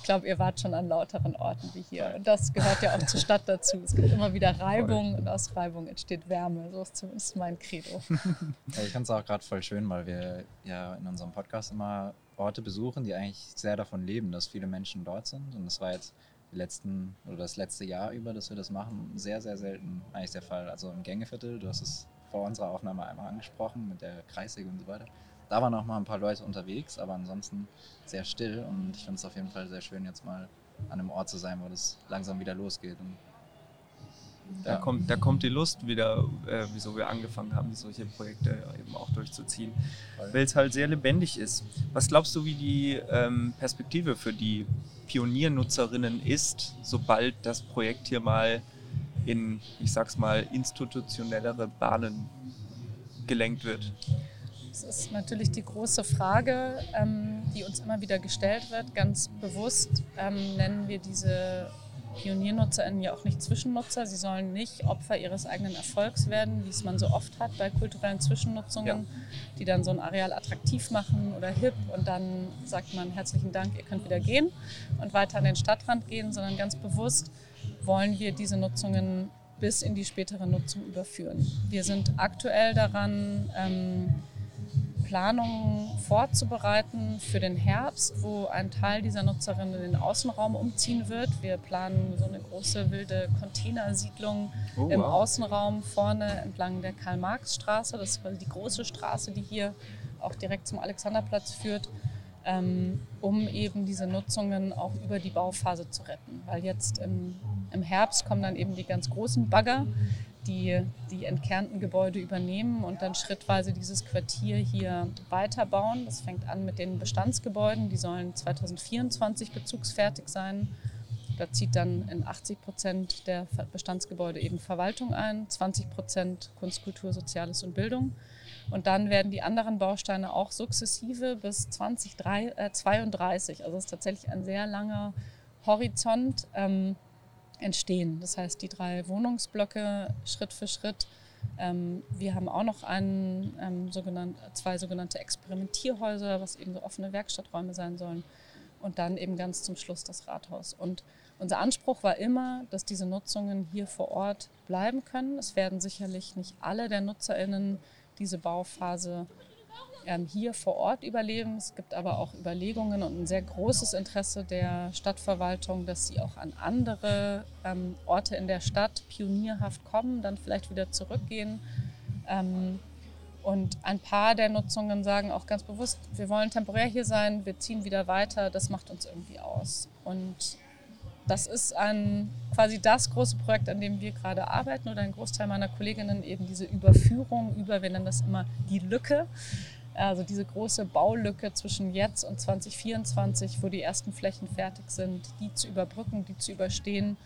[0.08, 2.14] Ich glaube, ihr wart schon an lauteren Orten wie hier.
[2.16, 3.82] Und das gehört ja auch zur Stadt dazu.
[3.84, 6.70] Es gibt immer wieder Reibung und aus Reibung entsteht Wärme.
[6.72, 8.00] So ist zumindest mein Credo.
[8.08, 12.14] Ja, ich fand es auch gerade voll schön, weil wir ja in unserem Podcast immer
[12.38, 15.54] Orte besuchen, die eigentlich sehr davon leben, dass viele Menschen dort sind.
[15.54, 16.14] Und das war jetzt
[16.52, 20.30] die letzten oder das letzte Jahr über, dass wir das machen, sehr, sehr selten eigentlich
[20.30, 20.70] der Fall.
[20.70, 24.78] Also im Gängeviertel, du hast es vor unserer Aufnahme einmal angesprochen mit der Kreissäge und
[24.78, 25.04] so weiter.
[25.48, 27.68] Da waren auch mal ein paar Leute unterwegs, aber ansonsten
[28.04, 30.48] sehr still und ich finde es auf jeden Fall sehr schön, jetzt mal
[30.90, 32.96] an einem Ort zu sein, wo das langsam wieder losgeht.
[33.00, 33.16] Und
[34.64, 34.76] da, ja.
[34.78, 39.10] kommt, da kommt die Lust wieder, äh, wieso wir angefangen haben, solche Projekte eben auch
[39.10, 39.72] durchzuziehen,
[40.32, 41.64] weil es halt sehr lebendig ist.
[41.92, 44.66] Was glaubst du, wie die ähm, Perspektive für die
[45.06, 48.62] Pioniernutzerinnen ist, sobald das Projekt hier mal
[49.26, 52.28] in, ich sag's mal, institutionellere Bahnen
[53.26, 53.92] gelenkt wird?
[54.68, 58.94] Das ist natürlich die große Frage, ähm, die uns immer wieder gestellt wird.
[58.94, 61.70] Ganz bewusst ähm, nennen wir diese
[62.16, 64.06] PioniernutzerInnen ja auch nicht Zwischennutzer.
[64.06, 67.70] Sie sollen nicht Opfer ihres eigenen Erfolgs werden, wie es man so oft hat bei
[67.70, 69.04] kulturellen Zwischennutzungen, ja.
[69.58, 73.76] die dann so ein Areal attraktiv machen oder hip und dann sagt man herzlichen Dank,
[73.76, 74.50] ihr könnt wieder gehen
[75.00, 77.30] und weiter an den Stadtrand gehen, sondern ganz bewusst
[77.82, 81.46] wollen wir diese Nutzungen bis in die spätere Nutzung überführen.
[81.68, 84.14] Wir sind aktuell daran, ähm,
[85.08, 91.30] Planungen vorzubereiten für den Herbst, wo ein Teil dieser Nutzerinnen in den Außenraum umziehen wird.
[91.40, 95.06] Wir planen so eine große wilde Containersiedlung oh, im wow.
[95.06, 97.96] Außenraum vorne entlang der Karl-Marx-Straße.
[97.96, 99.74] Das ist quasi die große Straße, die hier
[100.20, 101.88] auch direkt zum Alexanderplatz führt,
[102.44, 106.42] ähm, um eben diese Nutzungen auch über die Bauphase zu retten.
[106.44, 107.34] Weil jetzt im,
[107.70, 109.86] im Herbst kommen dann eben die ganz großen Bagger
[110.48, 116.06] die die entkernten Gebäude übernehmen und dann schrittweise dieses Quartier hier weiterbauen.
[116.06, 120.68] Das fängt an mit den Bestandsgebäuden, die sollen 2024 bezugsfertig sein.
[121.38, 127.12] Da zieht dann in 80 Prozent der Bestandsgebäude eben Verwaltung ein, 20 Prozent Kunst, Kultur,
[127.12, 128.12] Soziales und Bildung.
[128.70, 134.30] Und dann werden die anderen Bausteine auch sukzessive bis 2032, äh, also das ist tatsächlich
[134.30, 135.14] ein sehr langer
[135.64, 136.48] Horizont.
[136.54, 136.96] Ähm,
[137.60, 138.20] entstehen.
[138.20, 141.06] Das heißt, die drei Wohnungsblöcke Schritt für Schritt.
[141.58, 147.12] Ähm, wir haben auch noch einen, ähm, sogenannt, zwei sogenannte Experimentierhäuser, was eben so offene
[147.12, 148.24] Werkstatträume sein sollen.
[148.80, 150.72] Und dann eben ganz zum Schluss das Rathaus.
[150.72, 151.02] Und
[151.38, 155.38] unser Anspruch war immer, dass diese Nutzungen hier vor Ort bleiben können.
[155.38, 157.78] Es werden sicherlich nicht alle der NutzerInnen
[158.18, 159.26] diese Bauphase
[160.16, 161.56] hier vor Ort überleben.
[161.56, 166.36] Es gibt aber auch Überlegungen und ein sehr großes Interesse der Stadtverwaltung, dass sie auch
[166.36, 171.60] an andere ähm, Orte in der Stadt pionierhaft kommen, dann vielleicht wieder zurückgehen.
[172.26, 172.78] Ähm,
[173.42, 177.58] und ein paar der Nutzungen sagen auch ganz bewusst, wir wollen temporär hier sein, wir
[177.58, 179.88] ziehen wieder weiter, das macht uns irgendwie aus.
[180.04, 180.36] Und
[181.26, 185.46] das ist ein, quasi das große Projekt, an dem wir gerade arbeiten oder ein Großteil
[185.46, 189.26] meiner Kolleginnen eben diese Überführung über, wir nennen das immer die Lücke,
[189.98, 195.52] also diese große Baulücke zwischen jetzt und 2024, wo die ersten Flächen fertig sind, die
[195.54, 197.16] zu überbrücken, die zu überstehen.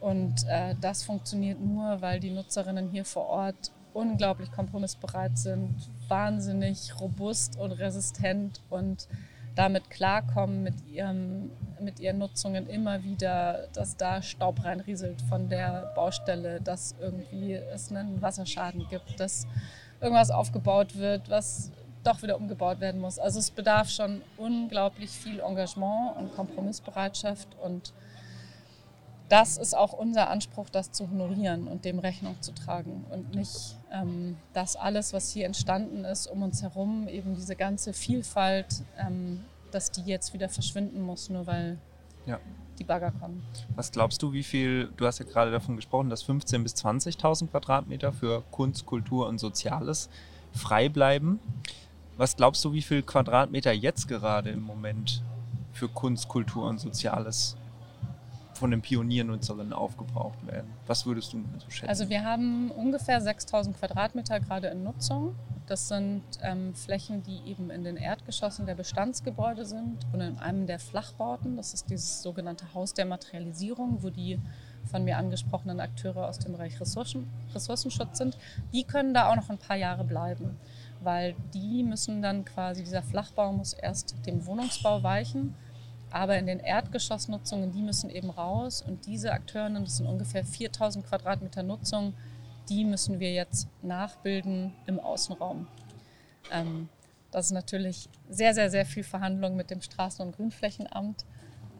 [0.00, 5.74] Und äh, das funktioniert nur, weil die Nutzerinnen hier vor Ort unglaublich kompromissbereit sind,
[6.08, 9.08] wahnsinnig robust und resistent und
[9.54, 11.50] damit klarkommen mit, ihrem,
[11.80, 17.90] mit ihren Nutzungen immer wieder, dass da Staub reinrieselt von der Baustelle, dass irgendwie es
[17.90, 19.46] einen Wasserschaden gibt, dass
[20.00, 21.70] irgendwas aufgebaut wird, was
[22.04, 23.18] doch wieder umgebaut werden muss.
[23.18, 27.92] Also es bedarf schon unglaublich viel Engagement und Kompromissbereitschaft und
[29.28, 33.76] das ist auch unser Anspruch, das zu honorieren und dem Rechnung zu tragen und nicht
[33.90, 39.42] ähm, das alles, was hier entstanden ist, um uns herum, eben diese ganze Vielfalt, ähm,
[39.70, 41.78] dass die jetzt wieder verschwinden muss, nur weil
[42.26, 42.38] ja.
[42.78, 43.42] die Bagger kommen.
[43.74, 47.48] Was glaubst du, wie viel, du hast ja gerade davon gesprochen, dass 15.000 bis 20.000
[47.48, 50.10] Quadratmeter für Kunst, Kultur und Soziales
[50.52, 51.40] frei bleiben.
[52.16, 55.20] Was glaubst du, wie viel Quadratmeter jetzt gerade im Moment
[55.72, 57.56] für Kunst, Kultur und Soziales
[58.52, 60.70] von den Pioniernutzerinnen aufgebraucht werden?
[60.86, 61.88] Was würdest du so schätzen?
[61.88, 65.34] Also wir haben ungefähr 6000 Quadratmeter gerade in Nutzung.
[65.66, 70.68] Das sind ähm, Flächen, die eben in den Erdgeschossen der Bestandsgebäude sind und in einem
[70.68, 71.56] der Flachbauten.
[71.56, 74.38] Das ist dieses sogenannte Haus der Materialisierung, wo die
[74.88, 78.38] von mir angesprochenen Akteure aus dem Bereich Ressourcen, Ressourcenschutz sind.
[78.72, 80.56] Die können da auch noch ein paar Jahre bleiben
[81.04, 85.54] weil die müssen dann quasi, dieser Flachbau muss erst dem Wohnungsbau weichen,
[86.10, 91.06] aber in den Erdgeschossnutzungen, die müssen eben raus und diese Akteurinnen, das sind ungefähr 4000
[91.06, 92.14] Quadratmeter Nutzung,
[92.68, 95.66] die müssen wir jetzt nachbilden im Außenraum.
[96.50, 96.88] Ähm,
[97.30, 101.24] das ist natürlich sehr, sehr, sehr viel Verhandlung mit dem Straßen- und Grünflächenamt.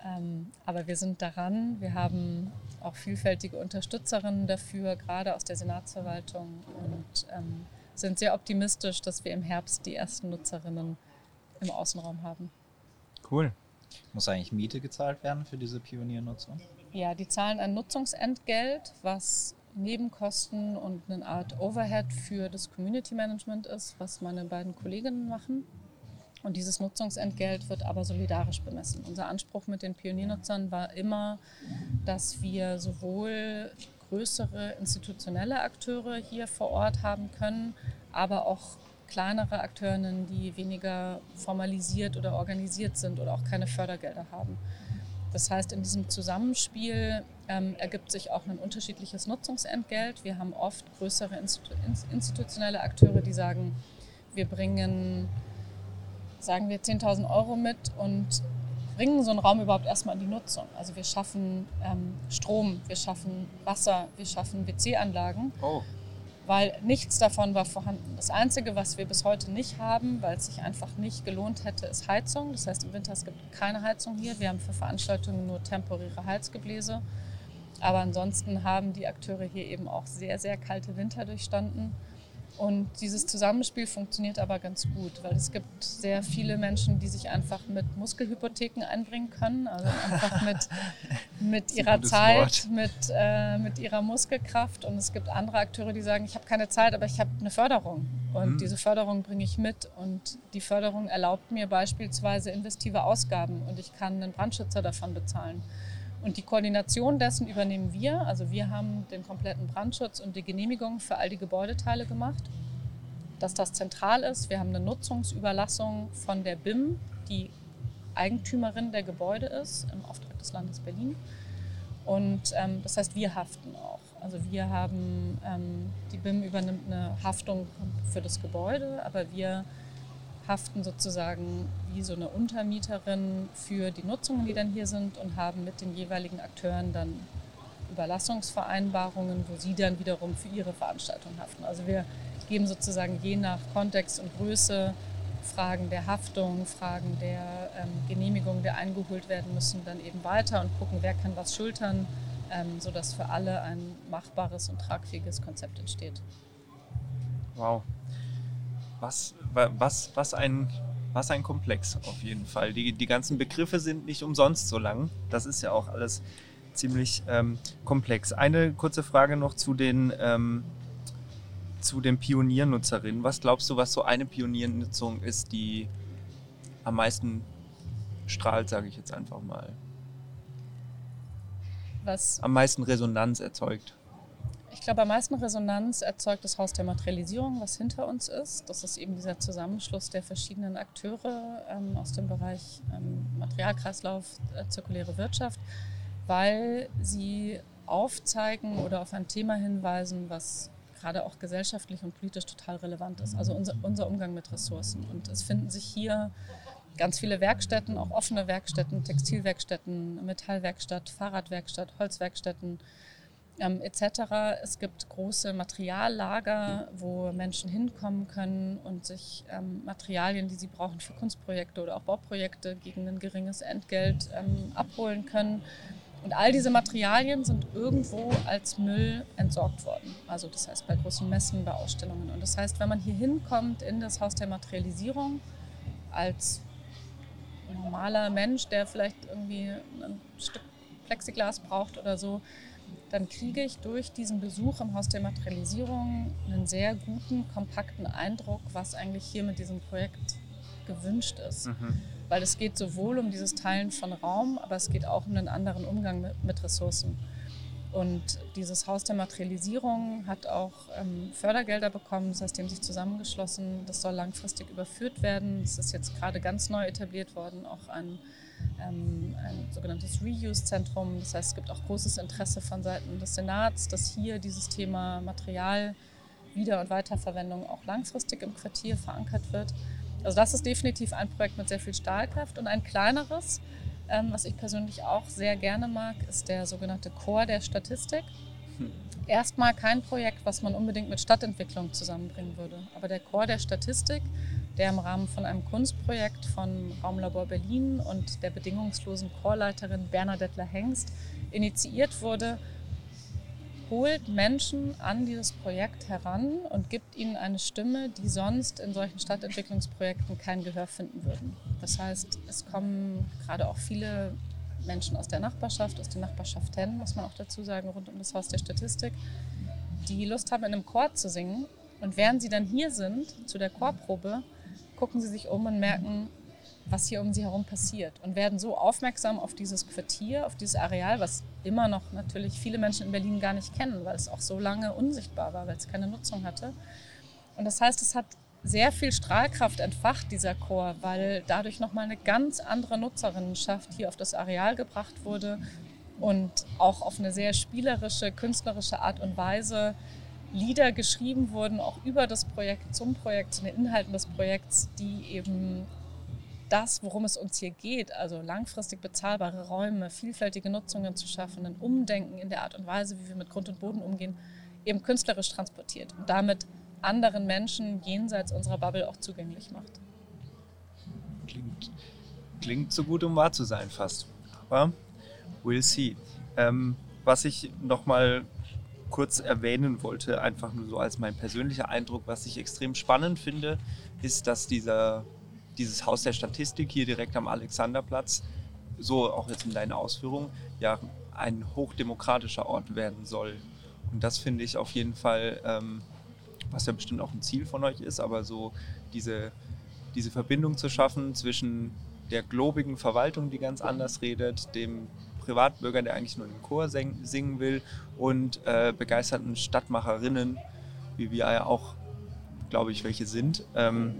[0.05, 1.81] Ähm, aber wir sind daran.
[1.81, 9.01] Wir haben auch vielfältige Unterstützerinnen dafür, gerade aus der Senatsverwaltung und ähm, sind sehr optimistisch,
[9.01, 10.97] dass wir im Herbst die ersten Nutzerinnen
[11.61, 12.51] im Außenraum haben.
[13.31, 13.53] Cool.
[14.13, 16.61] Muss eigentlich Miete gezahlt werden für diese Pioniernutzung?
[16.93, 23.67] Ja, die zahlen ein Nutzungsentgelt, was Nebenkosten und eine Art Overhead für das Community Management
[23.67, 25.67] ist, was meine beiden Kolleginnen machen.
[26.45, 29.03] Und dieses Nutzungsentgelt wird aber solidarisch bemessen.
[29.07, 31.39] Unser Anspruch mit den Pioniernutzern war immer,
[32.05, 33.73] dass wir sowohl
[34.09, 37.75] größere institutionelle Akteure hier vor Ort haben können,
[38.13, 38.77] aber auch
[39.07, 44.59] kleinere Akteurinnen, die weniger formalisiert oder organisiert sind oder auch keine Fördergelder haben.
[45.33, 50.23] Das heißt, in diesem Zusammenspiel ähm, ergibt sich auch ein unterschiedliches Nutzungsentgelt.
[50.23, 51.75] Wir haben oft größere Institu
[52.13, 53.75] institutionelle Akteure, die sagen,
[54.35, 55.29] wir bringen,
[56.39, 58.27] sagen wir, 10.000 Euro mit und
[58.97, 60.65] bringen so einen Raum überhaupt erstmal in die Nutzung.
[60.77, 65.53] Also wir schaffen ähm, Strom, wir schaffen Wasser, wir schaffen WC-Anlagen.
[65.63, 65.83] Oh
[66.47, 68.15] weil nichts davon war vorhanden.
[68.17, 71.87] Das Einzige, was wir bis heute nicht haben, weil es sich einfach nicht gelohnt hätte,
[71.87, 72.53] ist Heizung.
[72.53, 74.39] Das heißt, im Winter es gibt keine Heizung hier.
[74.39, 77.01] Wir haben für Veranstaltungen nur temporäre Heizgebläse.
[77.81, 81.95] Aber ansonsten haben die Akteure hier eben auch sehr, sehr kalte Winter durchstanden.
[82.57, 87.29] Und dieses Zusammenspiel funktioniert aber ganz gut, weil es gibt sehr viele Menschen, die sich
[87.29, 90.69] einfach mit Muskelhypotheken einbringen können, also einfach mit,
[91.41, 94.85] mit ihrer Zeit, mit, äh, mit ihrer Muskelkraft.
[94.85, 97.51] Und es gibt andere Akteure, die sagen, ich habe keine Zeit, aber ich habe eine
[97.51, 98.07] Förderung.
[98.33, 98.59] Und mhm.
[98.59, 99.91] diese Förderung bringe ich mit.
[99.97, 105.63] Und die Förderung erlaubt mir beispielsweise investive Ausgaben und ich kann einen Brandschützer davon bezahlen.
[106.25, 108.23] Und die Koordination dessen übernehmen wir.
[108.23, 112.43] Also wir haben den kompletten Brandschutz und die Genehmigung für all die Gebäudeteile gemacht.
[113.39, 114.49] Dass das zentral ist.
[114.49, 116.99] Wir haben eine Nutzungsüberlassung von der BIM,
[117.29, 117.51] die
[118.15, 121.15] Eigentümerin der Gebäude ist, im Auftrag des Landes Berlin.
[122.07, 124.01] Und ähm, das heißt, wir haften auch.
[124.23, 127.67] Also wir haben, ähm, die BIM übernimmt eine Haftung
[128.11, 129.67] für das Gebäude, aber wir
[130.47, 135.65] haften sozusagen wie so eine Untermieterin für die Nutzungen, die dann hier sind und haben
[135.65, 137.15] mit den jeweiligen Akteuren dann
[137.91, 141.65] Überlassungsvereinbarungen, wo sie dann wiederum für ihre Veranstaltung haften.
[141.65, 142.05] Also wir
[142.49, 144.93] geben sozusagen je nach Kontext und Größe
[145.45, 150.71] Fragen der Haftung, Fragen der ähm, Genehmigung, der eingeholt werden müssen, dann eben weiter und
[150.79, 152.07] gucken, wer kann was schultern,
[152.51, 156.21] ähm, sodass für alle ein machbares und tragfähiges Konzept entsteht.
[157.57, 157.83] Wow,
[159.01, 160.69] was, was, was, ein,
[161.13, 162.73] was ein Komplex auf jeden Fall.
[162.73, 165.11] Die, die ganzen Begriffe sind nicht umsonst so lang.
[165.31, 166.23] Das ist ja auch alles
[166.73, 168.33] ziemlich ähm, komplex.
[168.33, 170.65] Eine kurze Frage noch zu den, ähm,
[171.81, 173.23] zu den Pioniernutzerinnen.
[173.23, 175.89] Was glaubst du, was so eine Pioniernutzung ist, die
[176.83, 177.43] am meisten
[178.27, 179.73] strahlt, sage ich jetzt einfach mal?
[182.05, 182.43] Was?
[182.43, 183.95] Am meisten Resonanz erzeugt.
[184.75, 188.69] Ich glaube, am meisten Resonanz erzeugt das Haus der Materialisierung, was hinter uns ist.
[188.69, 194.67] Das ist eben dieser Zusammenschluss der verschiedenen Akteure ähm, aus dem Bereich ähm, Materialkreislauf, äh,
[194.69, 195.61] zirkuläre Wirtschaft,
[196.27, 200.71] weil sie aufzeigen oder auf ein Thema hinweisen, was
[201.01, 203.37] gerade auch gesellschaftlich und politisch total relevant ist.
[203.37, 205.05] Also unser, unser Umgang mit Ressourcen.
[205.05, 206.33] Und es finden sich hier
[206.97, 212.81] ganz viele Werkstätten, auch offene Werkstätten, Textilwerkstätten, Metallwerkstatt, Fahrradwerkstatt, Holzwerkstätten
[213.61, 214.61] ähm, etc.
[214.63, 221.01] Es gibt große Materiallager, wo Menschen hinkommen können und sich ähm, Materialien, die sie brauchen
[221.01, 225.63] für Kunstprojekte oder auch Bauprojekte gegen ein geringes Entgelt ähm, abholen können.
[226.25, 230.15] Und all diese Materialien sind irgendwo als Müll entsorgt worden.
[230.27, 232.31] Also das heißt bei großen Messen, bei Ausstellungen.
[232.31, 235.41] Und das heißt, wenn man hier hinkommt in das Haus der Materialisierung
[236.11, 236.63] als
[237.75, 240.63] normaler Mensch, der vielleicht irgendwie ein Stück
[241.07, 242.41] Plexiglas braucht oder so,
[243.11, 248.61] dann kriege ich durch diesen Besuch im Haus der Materialisierung einen sehr guten, kompakten Eindruck,
[248.73, 250.37] was eigentlich hier mit diesem Projekt
[250.87, 251.67] gewünscht ist.
[251.67, 252.01] Mhm.
[252.29, 255.49] Weil es geht sowohl um dieses Teilen von Raum, aber es geht auch um einen
[255.49, 257.17] anderen Umgang mit, mit Ressourcen.
[257.93, 262.81] Und dieses Haus der Materialisierung hat auch ähm, Fördergelder bekommen, das heißt, die haben sich
[262.81, 263.87] zusammengeschlossen.
[263.87, 265.63] Das soll langfristig überführt werden.
[265.63, 268.19] Es ist jetzt gerade ganz neu etabliert worden, auch ein
[268.81, 271.19] ähm, ein sogenanntes Reuse-Zentrum.
[271.21, 275.21] Das heißt, es gibt auch großes Interesse von Seiten des Senats, dass hier dieses Thema
[275.21, 275.95] Material,
[276.55, 279.75] Wieder- und Weiterverwendung auch langfristig im Quartier verankert wird.
[280.23, 283.61] Also das ist definitiv ein Projekt mit sehr viel Stahlkraft und ein kleineres,
[284.09, 288.25] ähm, was ich persönlich auch sehr gerne mag, ist der sogenannte Chor der Statistik.
[289.27, 294.23] Erstmal kein Projekt, was man unbedingt mit Stadtentwicklung zusammenbringen würde, aber der Chor der Statistik
[294.77, 301.13] der im Rahmen von einem Kunstprojekt von Raumlabor Berlin und der bedingungslosen Chorleiterin Bernadette Hengst
[301.51, 302.59] initiiert wurde,
[303.91, 309.19] holt Menschen an dieses Projekt heran und gibt ihnen eine Stimme, die sonst in solchen
[309.19, 311.57] Stadtentwicklungsprojekten kein Gehör finden würden.
[311.81, 314.33] Das heißt, es kommen gerade auch viele
[314.87, 318.35] Menschen aus der Nachbarschaft, aus den Nachbarschaften, muss man auch dazu sagen, rund um das
[318.35, 319.13] Haus der Statistik,
[320.09, 321.67] die Lust haben, in einem Chor zu singen.
[322.01, 324.43] Und während sie dann hier sind, zu der Chorprobe,
[324.97, 326.29] gucken sie sich um und merken,
[326.87, 330.77] was hier um sie herum passiert und werden so aufmerksam auf dieses Quartier, auf dieses
[330.77, 334.41] Areal, was immer noch natürlich viele Menschen in Berlin gar nicht kennen, weil es auch
[334.41, 336.75] so lange unsichtbar war, weil es keine Nutzung hatte.
[337.57, 338.27] Und das heißt, es hat
[338.65, 344.17] sehr viel Strahlkraft entfacht, dieser Chor, weil dadurch nochmal eine ganz andere Nutzerinnenschaft hier auf
[344.17, 345.59] das Areal gebracht wurde
[346.19, 349.95] und auch auf eine sehr spielerische, künstlerische Art und Weise
[350.53, 355.25] Lieder geschrieben wurden, auch über das Projekt, zum Projekt, zu den Inhalten des Projekts, die
[355.33, 355.85] eben
[356.69, 361.75] das, worum es uns hier geht, also langfristig bezahlbare Räume, vielfältige Nutzungen zu schaffen, ein
[361.81, 364.39] Umdenken in der Art und Weise, wie wir mit Grund und Boden umgehen,
[364.85, 366.67] eben künstlerisch transportiert und damit
[367.05, 370.01] anderen Menschen jenseits unserer Bubble auch zugänglich macht.
[371.47, 371.91] Klingt,
[372.61, 374.27] klingt so gut, um wahr zu sein fast.
[374.69, 374.93] Aber
[375.65, 376.17] we'll see.
[376.57, 378.45] Ähm, was ich nochmal
[379.11, 383.79] kurz erwähnen wollte, einfach nur so als mein persönlicher Eindruck, was ich extrem spannend finde,
[384.23, 385.25] ist, dass dieser
[385.79, 388.43] dieses Haus der Statistik hier direkt am Alexanderplatz,
[388.99, 390.99] so auch jetzt in deinen Ausführungen, ja
[391.33, 393.57] ein hochdemokratischer Ort werden soll.
[394.13, 396.03] Und das finde ich auf jeden Fall, ähm,
[396.75, 398.73] was ja bestimmt auch ein Ziel von euch ist, aber so
[399.13, 399.53] diese,
[400.15, 401.93] diese Verbindung zu schaffen zwischen
[402.31, 405.07] der globigen Verwaltung, die ganz anders redet, dem
[405.41, 407.83] Privatbürger, der eigentlich nur den Chor singen will
[408.17, 410.59] und äh, begeisterten Stadtmacherinnen,
[411.17, 411.95] wie wir ja auch
[412.75, 414.17] glaube ich, welche sind, ähm,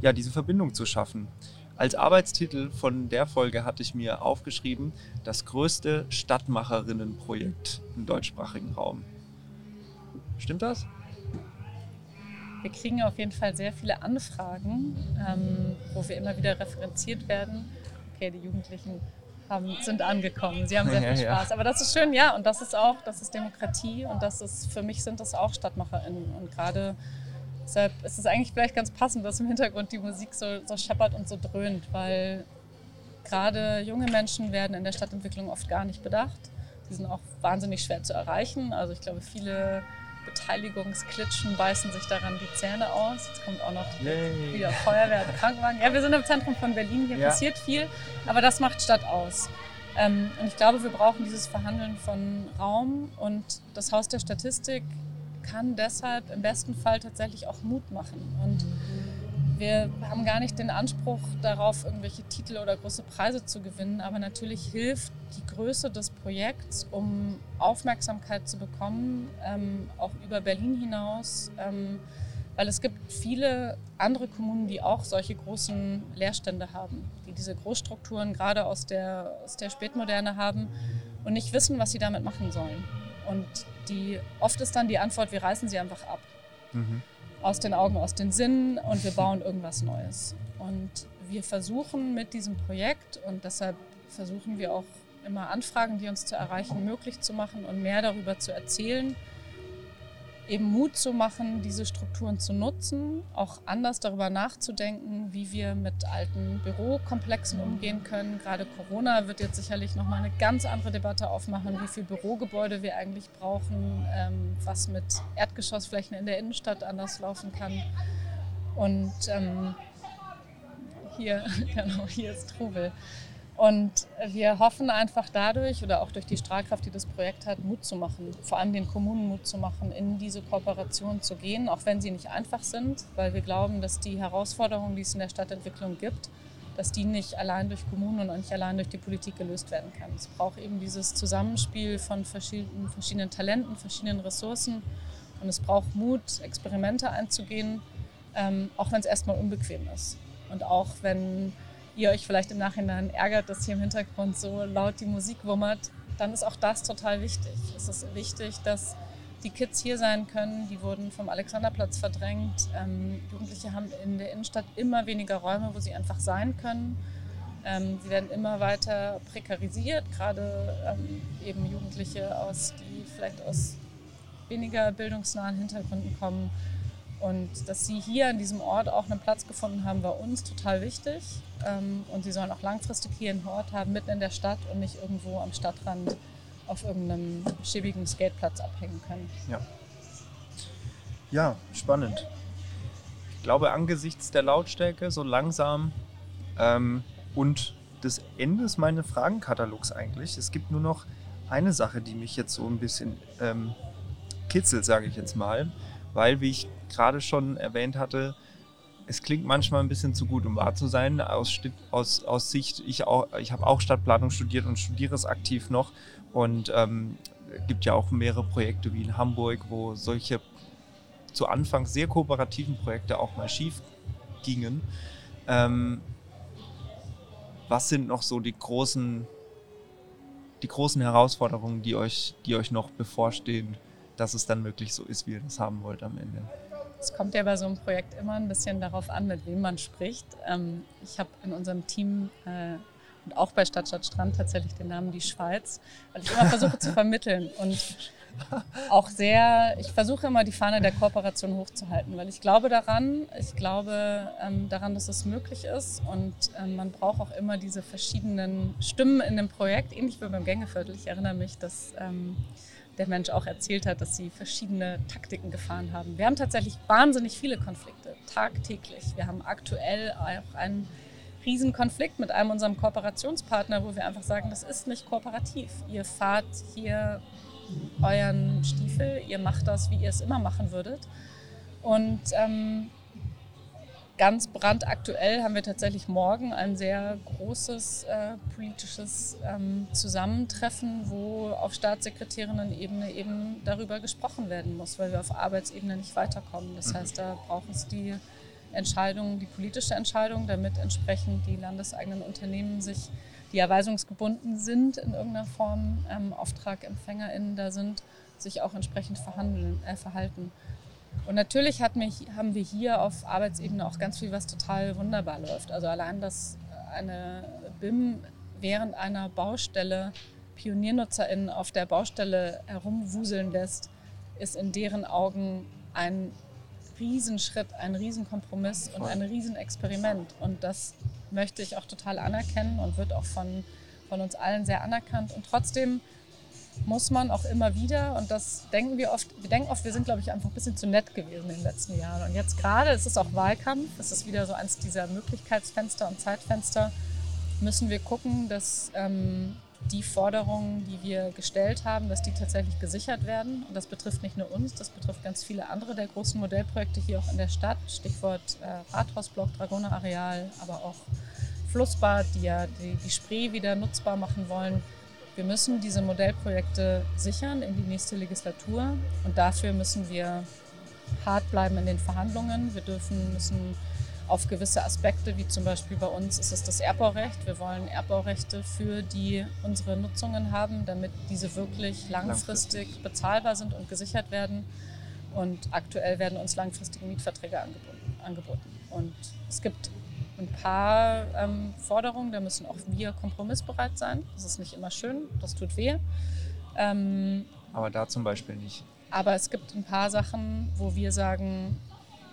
[0.00, 1.28] ja, diese Verbindung zu schaffen.
[1.76, 4.92] Als Arbeitstitel von der Folge hatte ich mir aufgeschrieben,
[5.22, 9.04] das größte Stadtmacherinnenprojekt im deutschsprachigen Raum.
[10.36, 10.84] Stimmt das?
[12.62, 14.96] Wir kriegen auf jeden Fall sehr viele Anfragen,
[15.28, 17.68] ähm, wo wir immer wieder referenziert werden.
[18.14, 19.00] Okay, die Jugendlichen
[19.48, 21.52] haben, sind angekommen, sie haben sehr viel Spaß.
[21.52, 24.72] Aber das ist schön, ja, und das ist auch, das ist Demokratie und das ist,
[24.72, 26.34] für mich sind das auch StadtmacherInnen.
[26.36, 26.94] Und gerade
[27.64, 31.14] Deshalb ist es eigentlich vielleicht ganz passend, dass im Hintergrund die Musik so, so scheppert
[31.14, 32.44] und so dröhnt, weil
[33.24, 36.50] gerade junge Menschen werden in der Stadtentwicklung oft gar nicht bedacht.
[36.88, 38.72] Sie sind auch wahnsinnig schwer zu erreichen.
[38.72, 39.82] Also ich glaube, viele
[40.24, 43.28] Beteiligungsklitschen beißen sich daran die Zähne aus.
[43.28, 44.54] Jetzt kommt auch noch Yay.
[44.54, 45.80] wieder Feuerwehr und Krankenwagen.
[45.80, 47.28] Ja, wir sind im Zentrum von Berlin, hier ja.
[47.28, 47.88] passiert viel,
[48.26, 49.48] aber das macht Stadt aus.
[49.96, 53.44] Ähm, und ich glaube, wir brauchen dieses Verhandeln von Raum und
[53.74, 54.84] das Haus der Statistik
[55.42, 58.20] kann deshalb im besten Fall tatsächlich auch Mut machen.
[58.42, 58.64] Und
[59.62, 64.18] wir haben gar nicht den Anspruch darauf, irgendwelche Titel oder große Preise zu gewinnen, aber
[64.18, 71.52] natürlich hilft die Größe des Projekts, um Aufmerksamkeit zu bekommen, ähm, auch über Berlin hinaus.
[71.58, 72.00] Ähm,
[72.56, 78.34] weil es gibt viele andere Kommunen, die auch solche großen Leerstände haben, die diese Großstrukturen
[78.34, 80.66] gerade aus der, aus der Spätmoderne haben
[81.22, 82.82] und nicht wissen, was sie damit machen sollen.
[83.30, 83.46] Und
[83.88, 86.18] die, oft ist dann die Antwort, wir reißen sie einfach ab.
[86.72, 87.00] Mhm.
[87.42, 90.34] Aus den Augen, aus den Sinnen und wir bauen irgendwas Neues.
[90.58, 90.90] Und
[91.28, 93.76] wir versuchen mit diesem Projekt und deshalb
[94.08, 94.84] versuchen wir auch
[95.26, 99.16] immer Anfragen, die uns zu erreichen, möglich zu machen und mehr darüber zu erzählen,
[100.48, 106.04] eben Mut zu machen, diese Strukturen zu nutzen, auch anders darüber nachzudenken, wie wir mit
[106.04, 108.38] alten Bürokomplexen umgehen können.
[108.38, 112.96] Gerade Corona wird jetzt sicherlich nochmal eine ganz andere Debatte aufmachen, wie viele Bürogebäude wir
[112.96, 115.04] eigentlich brauchen, ähm, was mit
[115.36, 117.82] Erdgeschossflächen in der Innenstadt anders laufen kann.
[118.74, 119.74] Und ähm,
[121.16, 122.92] hier, genau, hier ist Trubel.
[123.56, 123.92] Und
[124.28, 127.96] wir hoffen einfach dadurch oder auch durch die Strahlkraft, die das Projekt hat, Mut zu
[127.96, 132.00] machen, vor allem den Kommunen Mut zu machen, in diese Kooperation zu gehen, auch wenn
[132.00, 135.98] sie nicht einfach sind, weil wir glauben, dass die Herausforderungen, die es in der Stadtentwicklung
[135.98, 136.30] gibt,
[136.76, 140.10] dass die nicht allein durch Kommunen und nicht allein durch die Politik gelöst werden kann.
[140.16, 144.82] Es braucht eben dieses Zusammenspiel von verschiedenen, verschiedenen Talenten, verschiedenen Ressourcen.
[145.42, 147.82] Und es braucht Mut, Experimente einzugehen,
[148.34, 150.16] ähm, auch wenn es erstmal unbequem ist.
[150.50, 151.52] Und auch wenn
[151.96, 155.90] ihr euch vielleicht im Nachhinein ärgert, dass hier im Hintergrund so laut die Musik wummert,
[156.18, 157.52] dann ist auch das total wichtig.
[157.76, 158.96] Es ist wichtig, dass
[159.42, 160.68] die Kids hier sein können.
[160.68, 162.68] Die wurden vom Alexanderplatz verdrängt.
[162.76, 166.96] Ähm, Jugendliche haben in der Innenstadt immer weniger Räume, wo sie einfach sein können.
[167.64, 173.76] Ähm, sie werden immer weiter prekarisiert, gerade ähm, eben Jugendliche, aus, die vielleicht aus
[174.48, 176.50] weniger bildungsnahen Hintergründen kommen.
[177.22, 180.82] Und dass sie hier an diesem Ort auch einen Platz gefunden haben, war uns total
[180.82, 181.22] wichtig.
[181.64, 184.80] Ähm, und sie sollen auch langfristig hier einen Ort haben, mitten in der Stadt und
[184.80, 186.16] nicht irgendwo am Stadtrand
[186.66, 189.30] auf irgendeinem schäbigen Skateplatz abhängen können.
[189.48, 189.60] Ja.
[191.30, 192.26] Ja, spannend.
[193.36, 195.92] Ich glaube, angesichts der Lautstärke so langsam
[196.58, 197.04] ähm,
[197.36, 200.36] und des Endes meines Fragenkatalogs eigentlich.
[200.36, 201.06] Es gibt nur noch
[201.48, 203.74] eine Sache, die mich jetzt so ein bisschen ähm,
[204.48, 205.70] kitzelt, sage ich jetzt mal,
[206.14, 208.34] weil, wie ich gerade schon erwähnt hatte,
[209.06, 211.20] es klingt manchmal ein bisschen zu gut, um wahr zu sein.
[211.20, 213.02] Aus, aus, aus Sicht, ich,
[213.40, 215.92] ich habe auch Stadtplanung studiert und studiere es aktiv noch.
[216.32, 217.18] Und ähm,
[217.66, 220.40] gibt ja auch mehrere Projekte wie in Hamburg, wo solche
[221.32, 223.82] zu Anfang sehr kooperativen Projekte auch mal schief
[224.42, 224.82] gingen.
[225.46, 226.00] Ähm,
[227.68, 229.26] was sind noch so die großen,
[230.62, 233.76] die großen Herausforderungen, die euch, die euch noch bevorstehen,
[234.16, 236.42] dass es dann wirklich so ist, wie ihr das haben wollt am Ende?
[237.02, 239.76] Es kommt ja bei so einem Projekt immer ein bisschen darauf an, mit wem man
[239.76, 240.24] spricht.
[240.46, 242.76] Ähm, ich habe in unserem Team äh,
[243.24, 245.80] und auch bei Stadt, Stadt, Strand tatsächlich den Namen Die Schweiz,
[246.12, 247.96] weil ich immer versuche zu vermitteln und
[248.88, 253.54] auch sehr, ich versuche immer die Fahne der Kooperation hochzuhalten, weil ich glaube daran, ich
[253.56, 258.74] glaube ähm, daran, dass es möglich ist und ähm, man braucht auch immer diese verschiedenen
[258.80, 260.94] Stimmen in dem Projekt, ähnlich wie beim Gängeviertel.
[260.94, 261.92] Ich erinnere mich, dass
[262.98, 266.18] der Mensch auch erzählt hat, dass sie verschiedene Taktiken gefahren haben.
[266.18, 269.16] Wir haben tatsächlich wahnsinnig viele Konflikte, tagtäglich.
[269.16, 270.86] Wir haben aktuell auch einen
[271.44, 275.70] Riesenkonflikt mit einem unserem Kooperationspartner, wo wir einfach sagen, das ist nicht kooperativ.
[275.88, 277.20] Ihr fahrt hier
[278.02, 281.00] euren Stiefel, ihr macht das, wie ihr es immer machen würdet.
[281.82, 282.90] Und ähm,
[284.18, 291.74] ganz brandaktuell haben wir tatsächlich morgen ein sehr großes äh, politisches ähm, Zusammentreffen, wo auf
[291.74, 296.76] Staatssekretärinnen-Ebene eben darüber gesprochen werden muss, weil wir auf Arbeitsebene nicht weiterkommen.
[296.76, 296.98] Das mhm.
[296.98, 298.14] heißt, da braucht es die
[298.72, 303.10] Entscheidung, die politische Entscheidung, damit entsprechend die landeseigenen Unternehmen sich,
[303.52, 308.02] die erweisungsgebunden sind in irgendeiner Form, ähm, AuftragempfängerInnen da sind,
[308.38, 310.50] sich auch entsprechend verhandeln, äh, verhalten.
[311.26, 315.38] Und natürlich hat mich, haben wir hier auf Arbeitsebene auch ganz viel, was total wunderbar
[315.38, 315.70] läuft.
[315.70, 316.58] Also allein, dass
[316.92, 317.44] eine
[317.80, 318.24] BIM
[318.60, 320.12] während einer Baustelle
[320.56, 323.90] PioniernutzerInnen auf der Baustelle herumwuseln lässt,
[324.38, 326.32] ist in deren Augen ein
[326.98, 330.34] Riesenschritt, ein Riesenkompromiss und ein Riesenexperiment.
[330.40, 330.94] Und das
[331.30, 333.64] möchte ich auch total anerkennen und wird auch von,
[334.08, 335.32] von uns allen sehr anerkannt.
[335.34, 336.00] Und trotzdem
[336.84, 340.04] muss man auch immer wieder, und das denken wir oft, wir denken oft, wir sind,
[340.04, 342.30] glaube ich, einfach ein bisschen zu nett gewesen in den letzten Jahren.
[342.30, 346.20] Und jetzt gerade ist es auch Wahlkampf, es ist wieder so eins dieser Möglichkeitsfenster und
[346.20, 346.90] Zeitfenster,
[347.60, 349.56] müssen wir gucken, dass ähm,
[349.90, 353.64] die Forderungen, die wir gestellt haben, dass die tatsächlich gesichert werden.
[353.68, 357.18] Und das betrifft nicht nur uns, das betrifft ganz viele andere der großen Modellprojekte hier
[357.18, 357.78] auch in der Stadt.
[357.88, 360.96] Stichwort äh, Rathausblock, Dragoner Areal, aber auch
[361.70, 364.82] Flussbad, die ja die, die Spree wieder nutzbar machen wollen.
[365.34, 370.44] Wir müssen diese Modellprojekte sichern in die nächste Legislatur und dafür müssen wir
[371.24, 372.74] hart bleiben in den Verhandlungen.
[372.74, 373.74] Wir dürfen, müssen
[374.28, 377.46] auf gewisse Aspekte, wie zum Beispiel bei uns ist es das Erbbaurecht.
[377.46, 383.88] Wir wollen Erbbaurechte für die unsere Nutzungen haben, damit diese wirklich langfristig bezahlbar sind und
[383.88, 384.64] gesichert werden.
[385.34, 387.58] Und aktuell werden uns langfristige Mietverträge
[388.22, 388.78] angeboten.
[388.90, 389.14] Und
[389.48, 389.90] es gibt
[390.42, 394.22] ein paar ähm, Forderungen, da müssen auch wir kompromissbereit sein.
[394.34, 395.96] Das ist nicht immer schön, das tut weh.
[396.76, 398.84] Ähm, aber da zum Beispiel nicht.
[399.10, 401.78] Aber es gibt ein paar Sachen, wo wir sagen,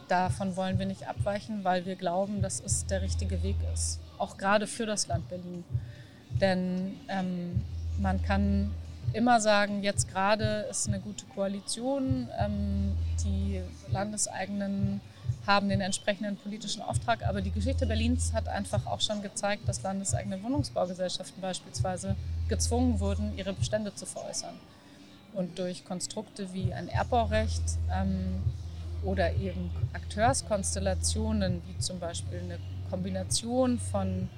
[0.07, 3.99] davon wollen wir nicht abweichen, weil wir glauben, dass es der richtige Weg ist.
[4.17, 5.63] Auch gerade für das Land Berlin.
[6.41, 7.61] Denn ähm,
[7.99, 8.71] man kann
[9.13, 15.01] immer sagen, jetzt gerade ist eine gute Koalition, ähm, die landeseigenen
[15.45, 19.81] haben den entsprechenden politischen Auftrag, aber die Geschichte Berlins hat einfach auch schon gezeigt, dass
[19.83, 22.15] landeseigene Wohnungsbaugesellschaften beispielsweise
[22.47, 24.55] gezwungen wurden, ihre Bestände zu veräußern.
[25.33, 28.41] Und durch Konstrukte wie ein Erbbaurecht ähm,
[29.03, 32.59] oder eben Akteurskonstellationen, wie zum Beispiel eine
[32.89, 34.29] Kombination von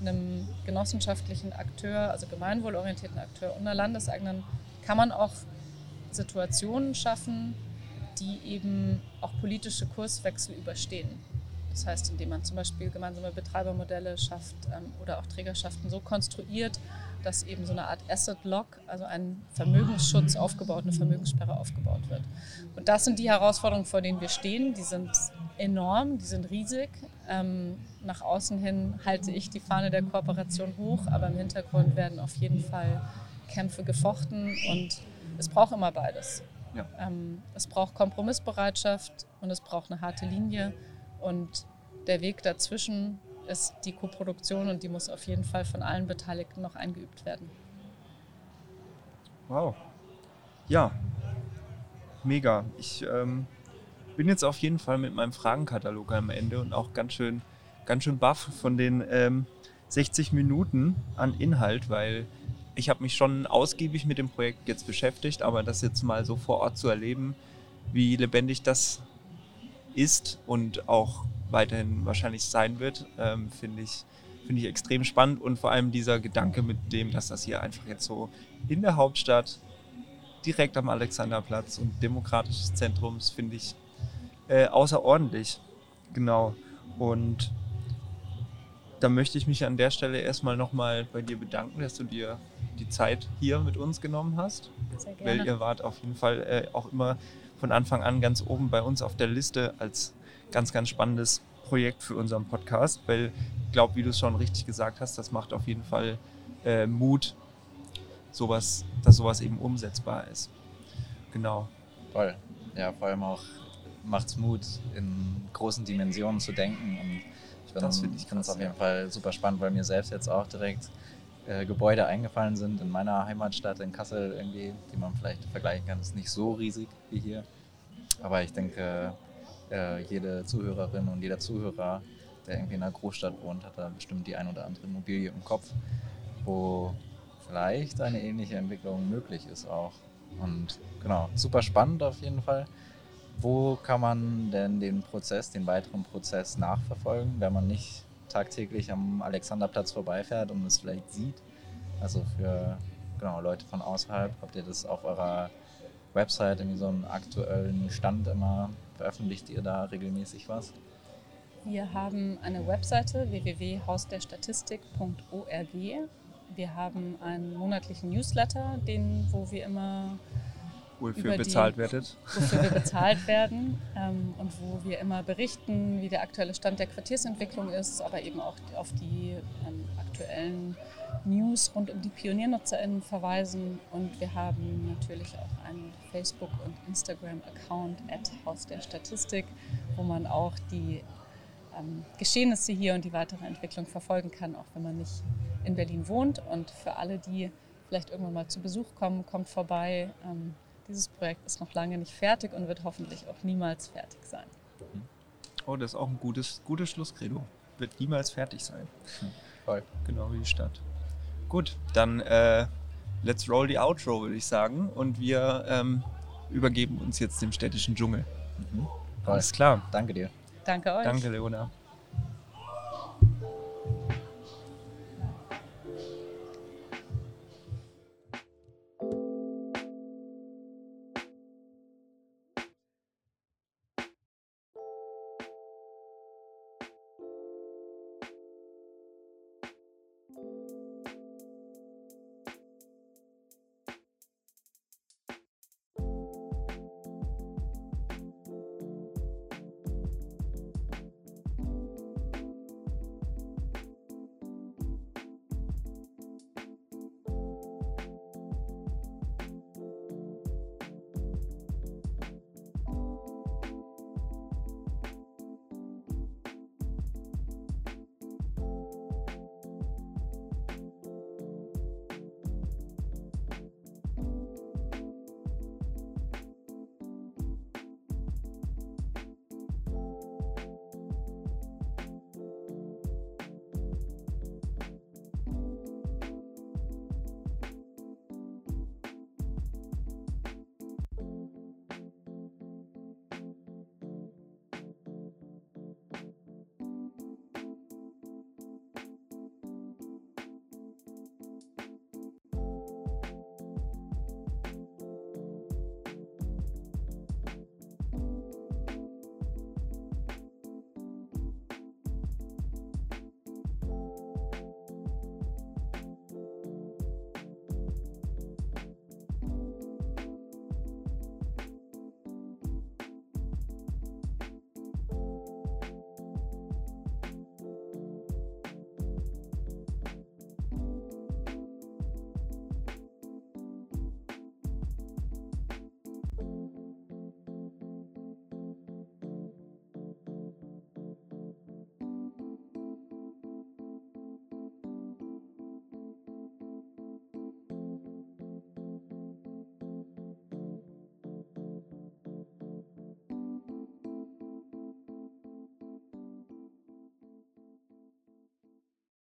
[0.00, 4.42] einem genossenschaftlichen Akteur, also gemeinwohlorientierten Akteur und einer landeseigenen,
[4.82, 5.32] kann man auch
[6.10, 7.54] Situationen schaffen,
[8.20, 11.08] die eben auch politische Kurswechsel überstehen.
[11.70, 16.78] Das heißt, indem man zum Beispiel gemeinsame Betreibermodelle schafft ähm, oder auch Trägerschaften so konstruiert,
[17.22, 22.22] dass eben so eine Art Asset Lock, also ein Vermögensschutz aufgebaut, eine Vermögenssperre aufgebaut wird.
[22.76, 24.74] Und das sind die Herausforderungen, vor denen wir stehen.
[24.74, 25.10] Die sind
[25.58, 26.88] enorm, die sind riesig.
[27.28, 32.18] Ähm, nach außen hin halte ich die Fahne der Kooperation hoch, aber im Hintergrund werden
[32.18, 33.02] auf jeden Fall
[33.48, 34.98] Kämpfe gefochten und
[35.38, 36.42] es braucht immer beides.
[36.74, 36.86] Ja.
[36.98, 40.72] Ähm, es braucht Kompromissbereitschaft und es braucht eine harte Linie.
[41.20, 41.66] Und
[42.06, 46.60] der Weg dazwischen ist die Koproduktion und die muss auf jeden Fall von allen Beteiligten
[46.60, 47.50] noch eingeübt werden.
[49.48, 49.74] Wow.
[50.68, 50.92] Ja,
[52.22, 52.64] mega.
[52.78, 53.46] Ich ähm,
[54.16, 57.42] bin jetzt auf jeden Fall mit meinem Fragenkatalog am Ende und auch ganz schön,
[57.86, 59.46] ganz schön baff von den ähm,
[59.88, 62.26] 60 Minuten an Inhalt, weil
[62.80, 66.36] ich habe mich schon ausgiebig mit dem Projekt jetzt beschäftigt, aber das jetzt mal so
[66.36, 67.36] vor Ort zu erleben,
[67.92, 69.02] wie lebendig das
[69.94, 74.04] ist und auch weiterhin wahrscheinlich sein wird, ähm, finde ich,
[74.46, 77.86] find ich extrem spannend und vor allem dieser Gedanke mit dem, dass das hier einfach
[77.86, 78.30] jetzt so
[78.68, 79.58] in der Hauptstadt
[80.46, 83.74] direkt am Alexanderplatz und demokratisches Zentrums finde ich
[84.48, 85.60] äh, außerordentlich.
[86.14, 86.54] Genau.
[86.98, 87.52] Und
[89.00, 92.38] da möchte ich mich an der Stelle erstmal nochmal bei dir bedanken, dass du dir
[92.78, 94.70] die Zeit hier mit uns genommen hast.
[94.96, 95.40] Sehr gerne.
[95.40, 97.16] Weil ihr wart auf jeden Fall äh, auch immer
[97.58, 100.14] von Anfang an ganz oben bei uns auf der Liste als
[100.50, 103.00] ganz, ganz spannendes Projekt für unseren Podcast.
[103.06, 103.32] Weil
[103.66, 106.18] ich glaube, wie du es schon richtig gesagt hast, das macht auf jeden Fall
[106.64, 107.34] äh, Mut,
[108.30, 110.50] sowas, dass sowas eben umsetzbar ist.
[111.32, 111.68] Genau.
[112.12, 112.34] Voll.
[112.76, 113.42] Ja, vor allem auch
[114.04, 114.60] macht es Mut,
[114.94, 116.98] in großen Dimensionen zu denken.
[117.00, 117.09] Und
[117.74, 118.78] ich Das finde ich krass, auf jeden ja.
[118.78, 120.90] Fall super spannend, weil mir selbst jetzt auch direkt
[121.46, 126.00] äh, Gebäude eingefallen sind in meiner Heimatstadt in Kassel irgendwie, die man vielleicht vergleichen kann.
[126.00, 127.44] ist nicht so riesig wie hier.
[128.22, 129.12] Aber ich denke,
[129.70, 132.02] äh, jede Zuhörerin und jeder Zuhörer,
[132.46, 135.44] der irgendwie in einer Großstadt wohnt, hat da bestimmt die ein oder andere Immobilie im
[135.44, 135.70] Kopf,
[136.44, 136.94] wo
[137.46, 139.92] vielleicht eine ähnliche Entwicklung möglich ist auch.
[140.38, 142.66] Und genau, super spannend auf jeden Fall.
[143.40, 149.22] Wo kann man denn den Prozess, den weiteren Prozess nachverfolgen, wenn man nicht tagtäglich am
[149.22, 151.36] Alexanderplatz vorbeifährt und es vielleicht sieht?
[152.00, 152.76] Also für
[153.18, 155.48] genau, Leute von außerhalb, habt ihr das auf eurer
[156.12, 158.70] Website irgendwie so einen aktuellen Stand immer?
[158.96, 160.72] Veröffentlicht ihr da regelmäßig was?
[161.64, 166.08] Wir haben eine Webseite www.hausderstatistik.org.
[166.54, 170.18] Wir haben einen monatlichen Newsletter, den, wo wir immer
[171.00, 172.16] Wofür bezahlt werdet.
[172.24, 176.86] wofür wir bezahlt werden ähm, und wo wir immer berichten, wie der aktuelle Stand der
[176.86, 179.36] Quartiersentwicklung ist, aber eben auch auf die
[179.66, 180.76] ähm, aktuellen
[181.24, 183.80] News rund um die PioniernutzerInnen verweisen.
[183.90, 189.46] Und wir haben natürlich auch einen Facebook- und Instagram-Account at Haus der Statistik,
[189.96, 191.02] wo man auch die
[191.78, 195.22] ähm, Geschehnisse hier und die weitere Entwicklung verfolgen kann, auch wenn man nicht
[195.64, 196.40] in Berlin wohnt.
[196.50, 197.50] Und für alle, die
[197.88, 200.10] vielleicht irgendwann mal zu Besuch kommen, kommt vorbei.
[200.24, 200.54] Ähm,
[200.90, 204.44] dieses Projekt ist noch lange nicht fertig und wird hoffentlich auch niemals fertig sein.
[205.66, 207.42] Oh, das ist auch ein gutes, gutes Schlusskredo.
[207.78, 208.86] Wird niemals fertig sein.
[209.64, 209.82] Voll.
[210.06, 210.80] Genau wie die Stadt.
[211.48, 212.66] Gut, dann äh,
[213.22, 214.90] let's roll the outro, würde ich sagen.
[214.94, 216.02] Und wir ähm,
[216.50, 218.24] übergeben uns jetzt dem städtischen Dschungel.
[218.72, 218.86] Mhm.
[219.24, 219.34] Voll.
[219.34, 219.82] Alles klar.
[219.92, 220.30] Danke dir.
[220.64, 221.04] Danke euch.
[221.04, 221.70] Danke, Leona.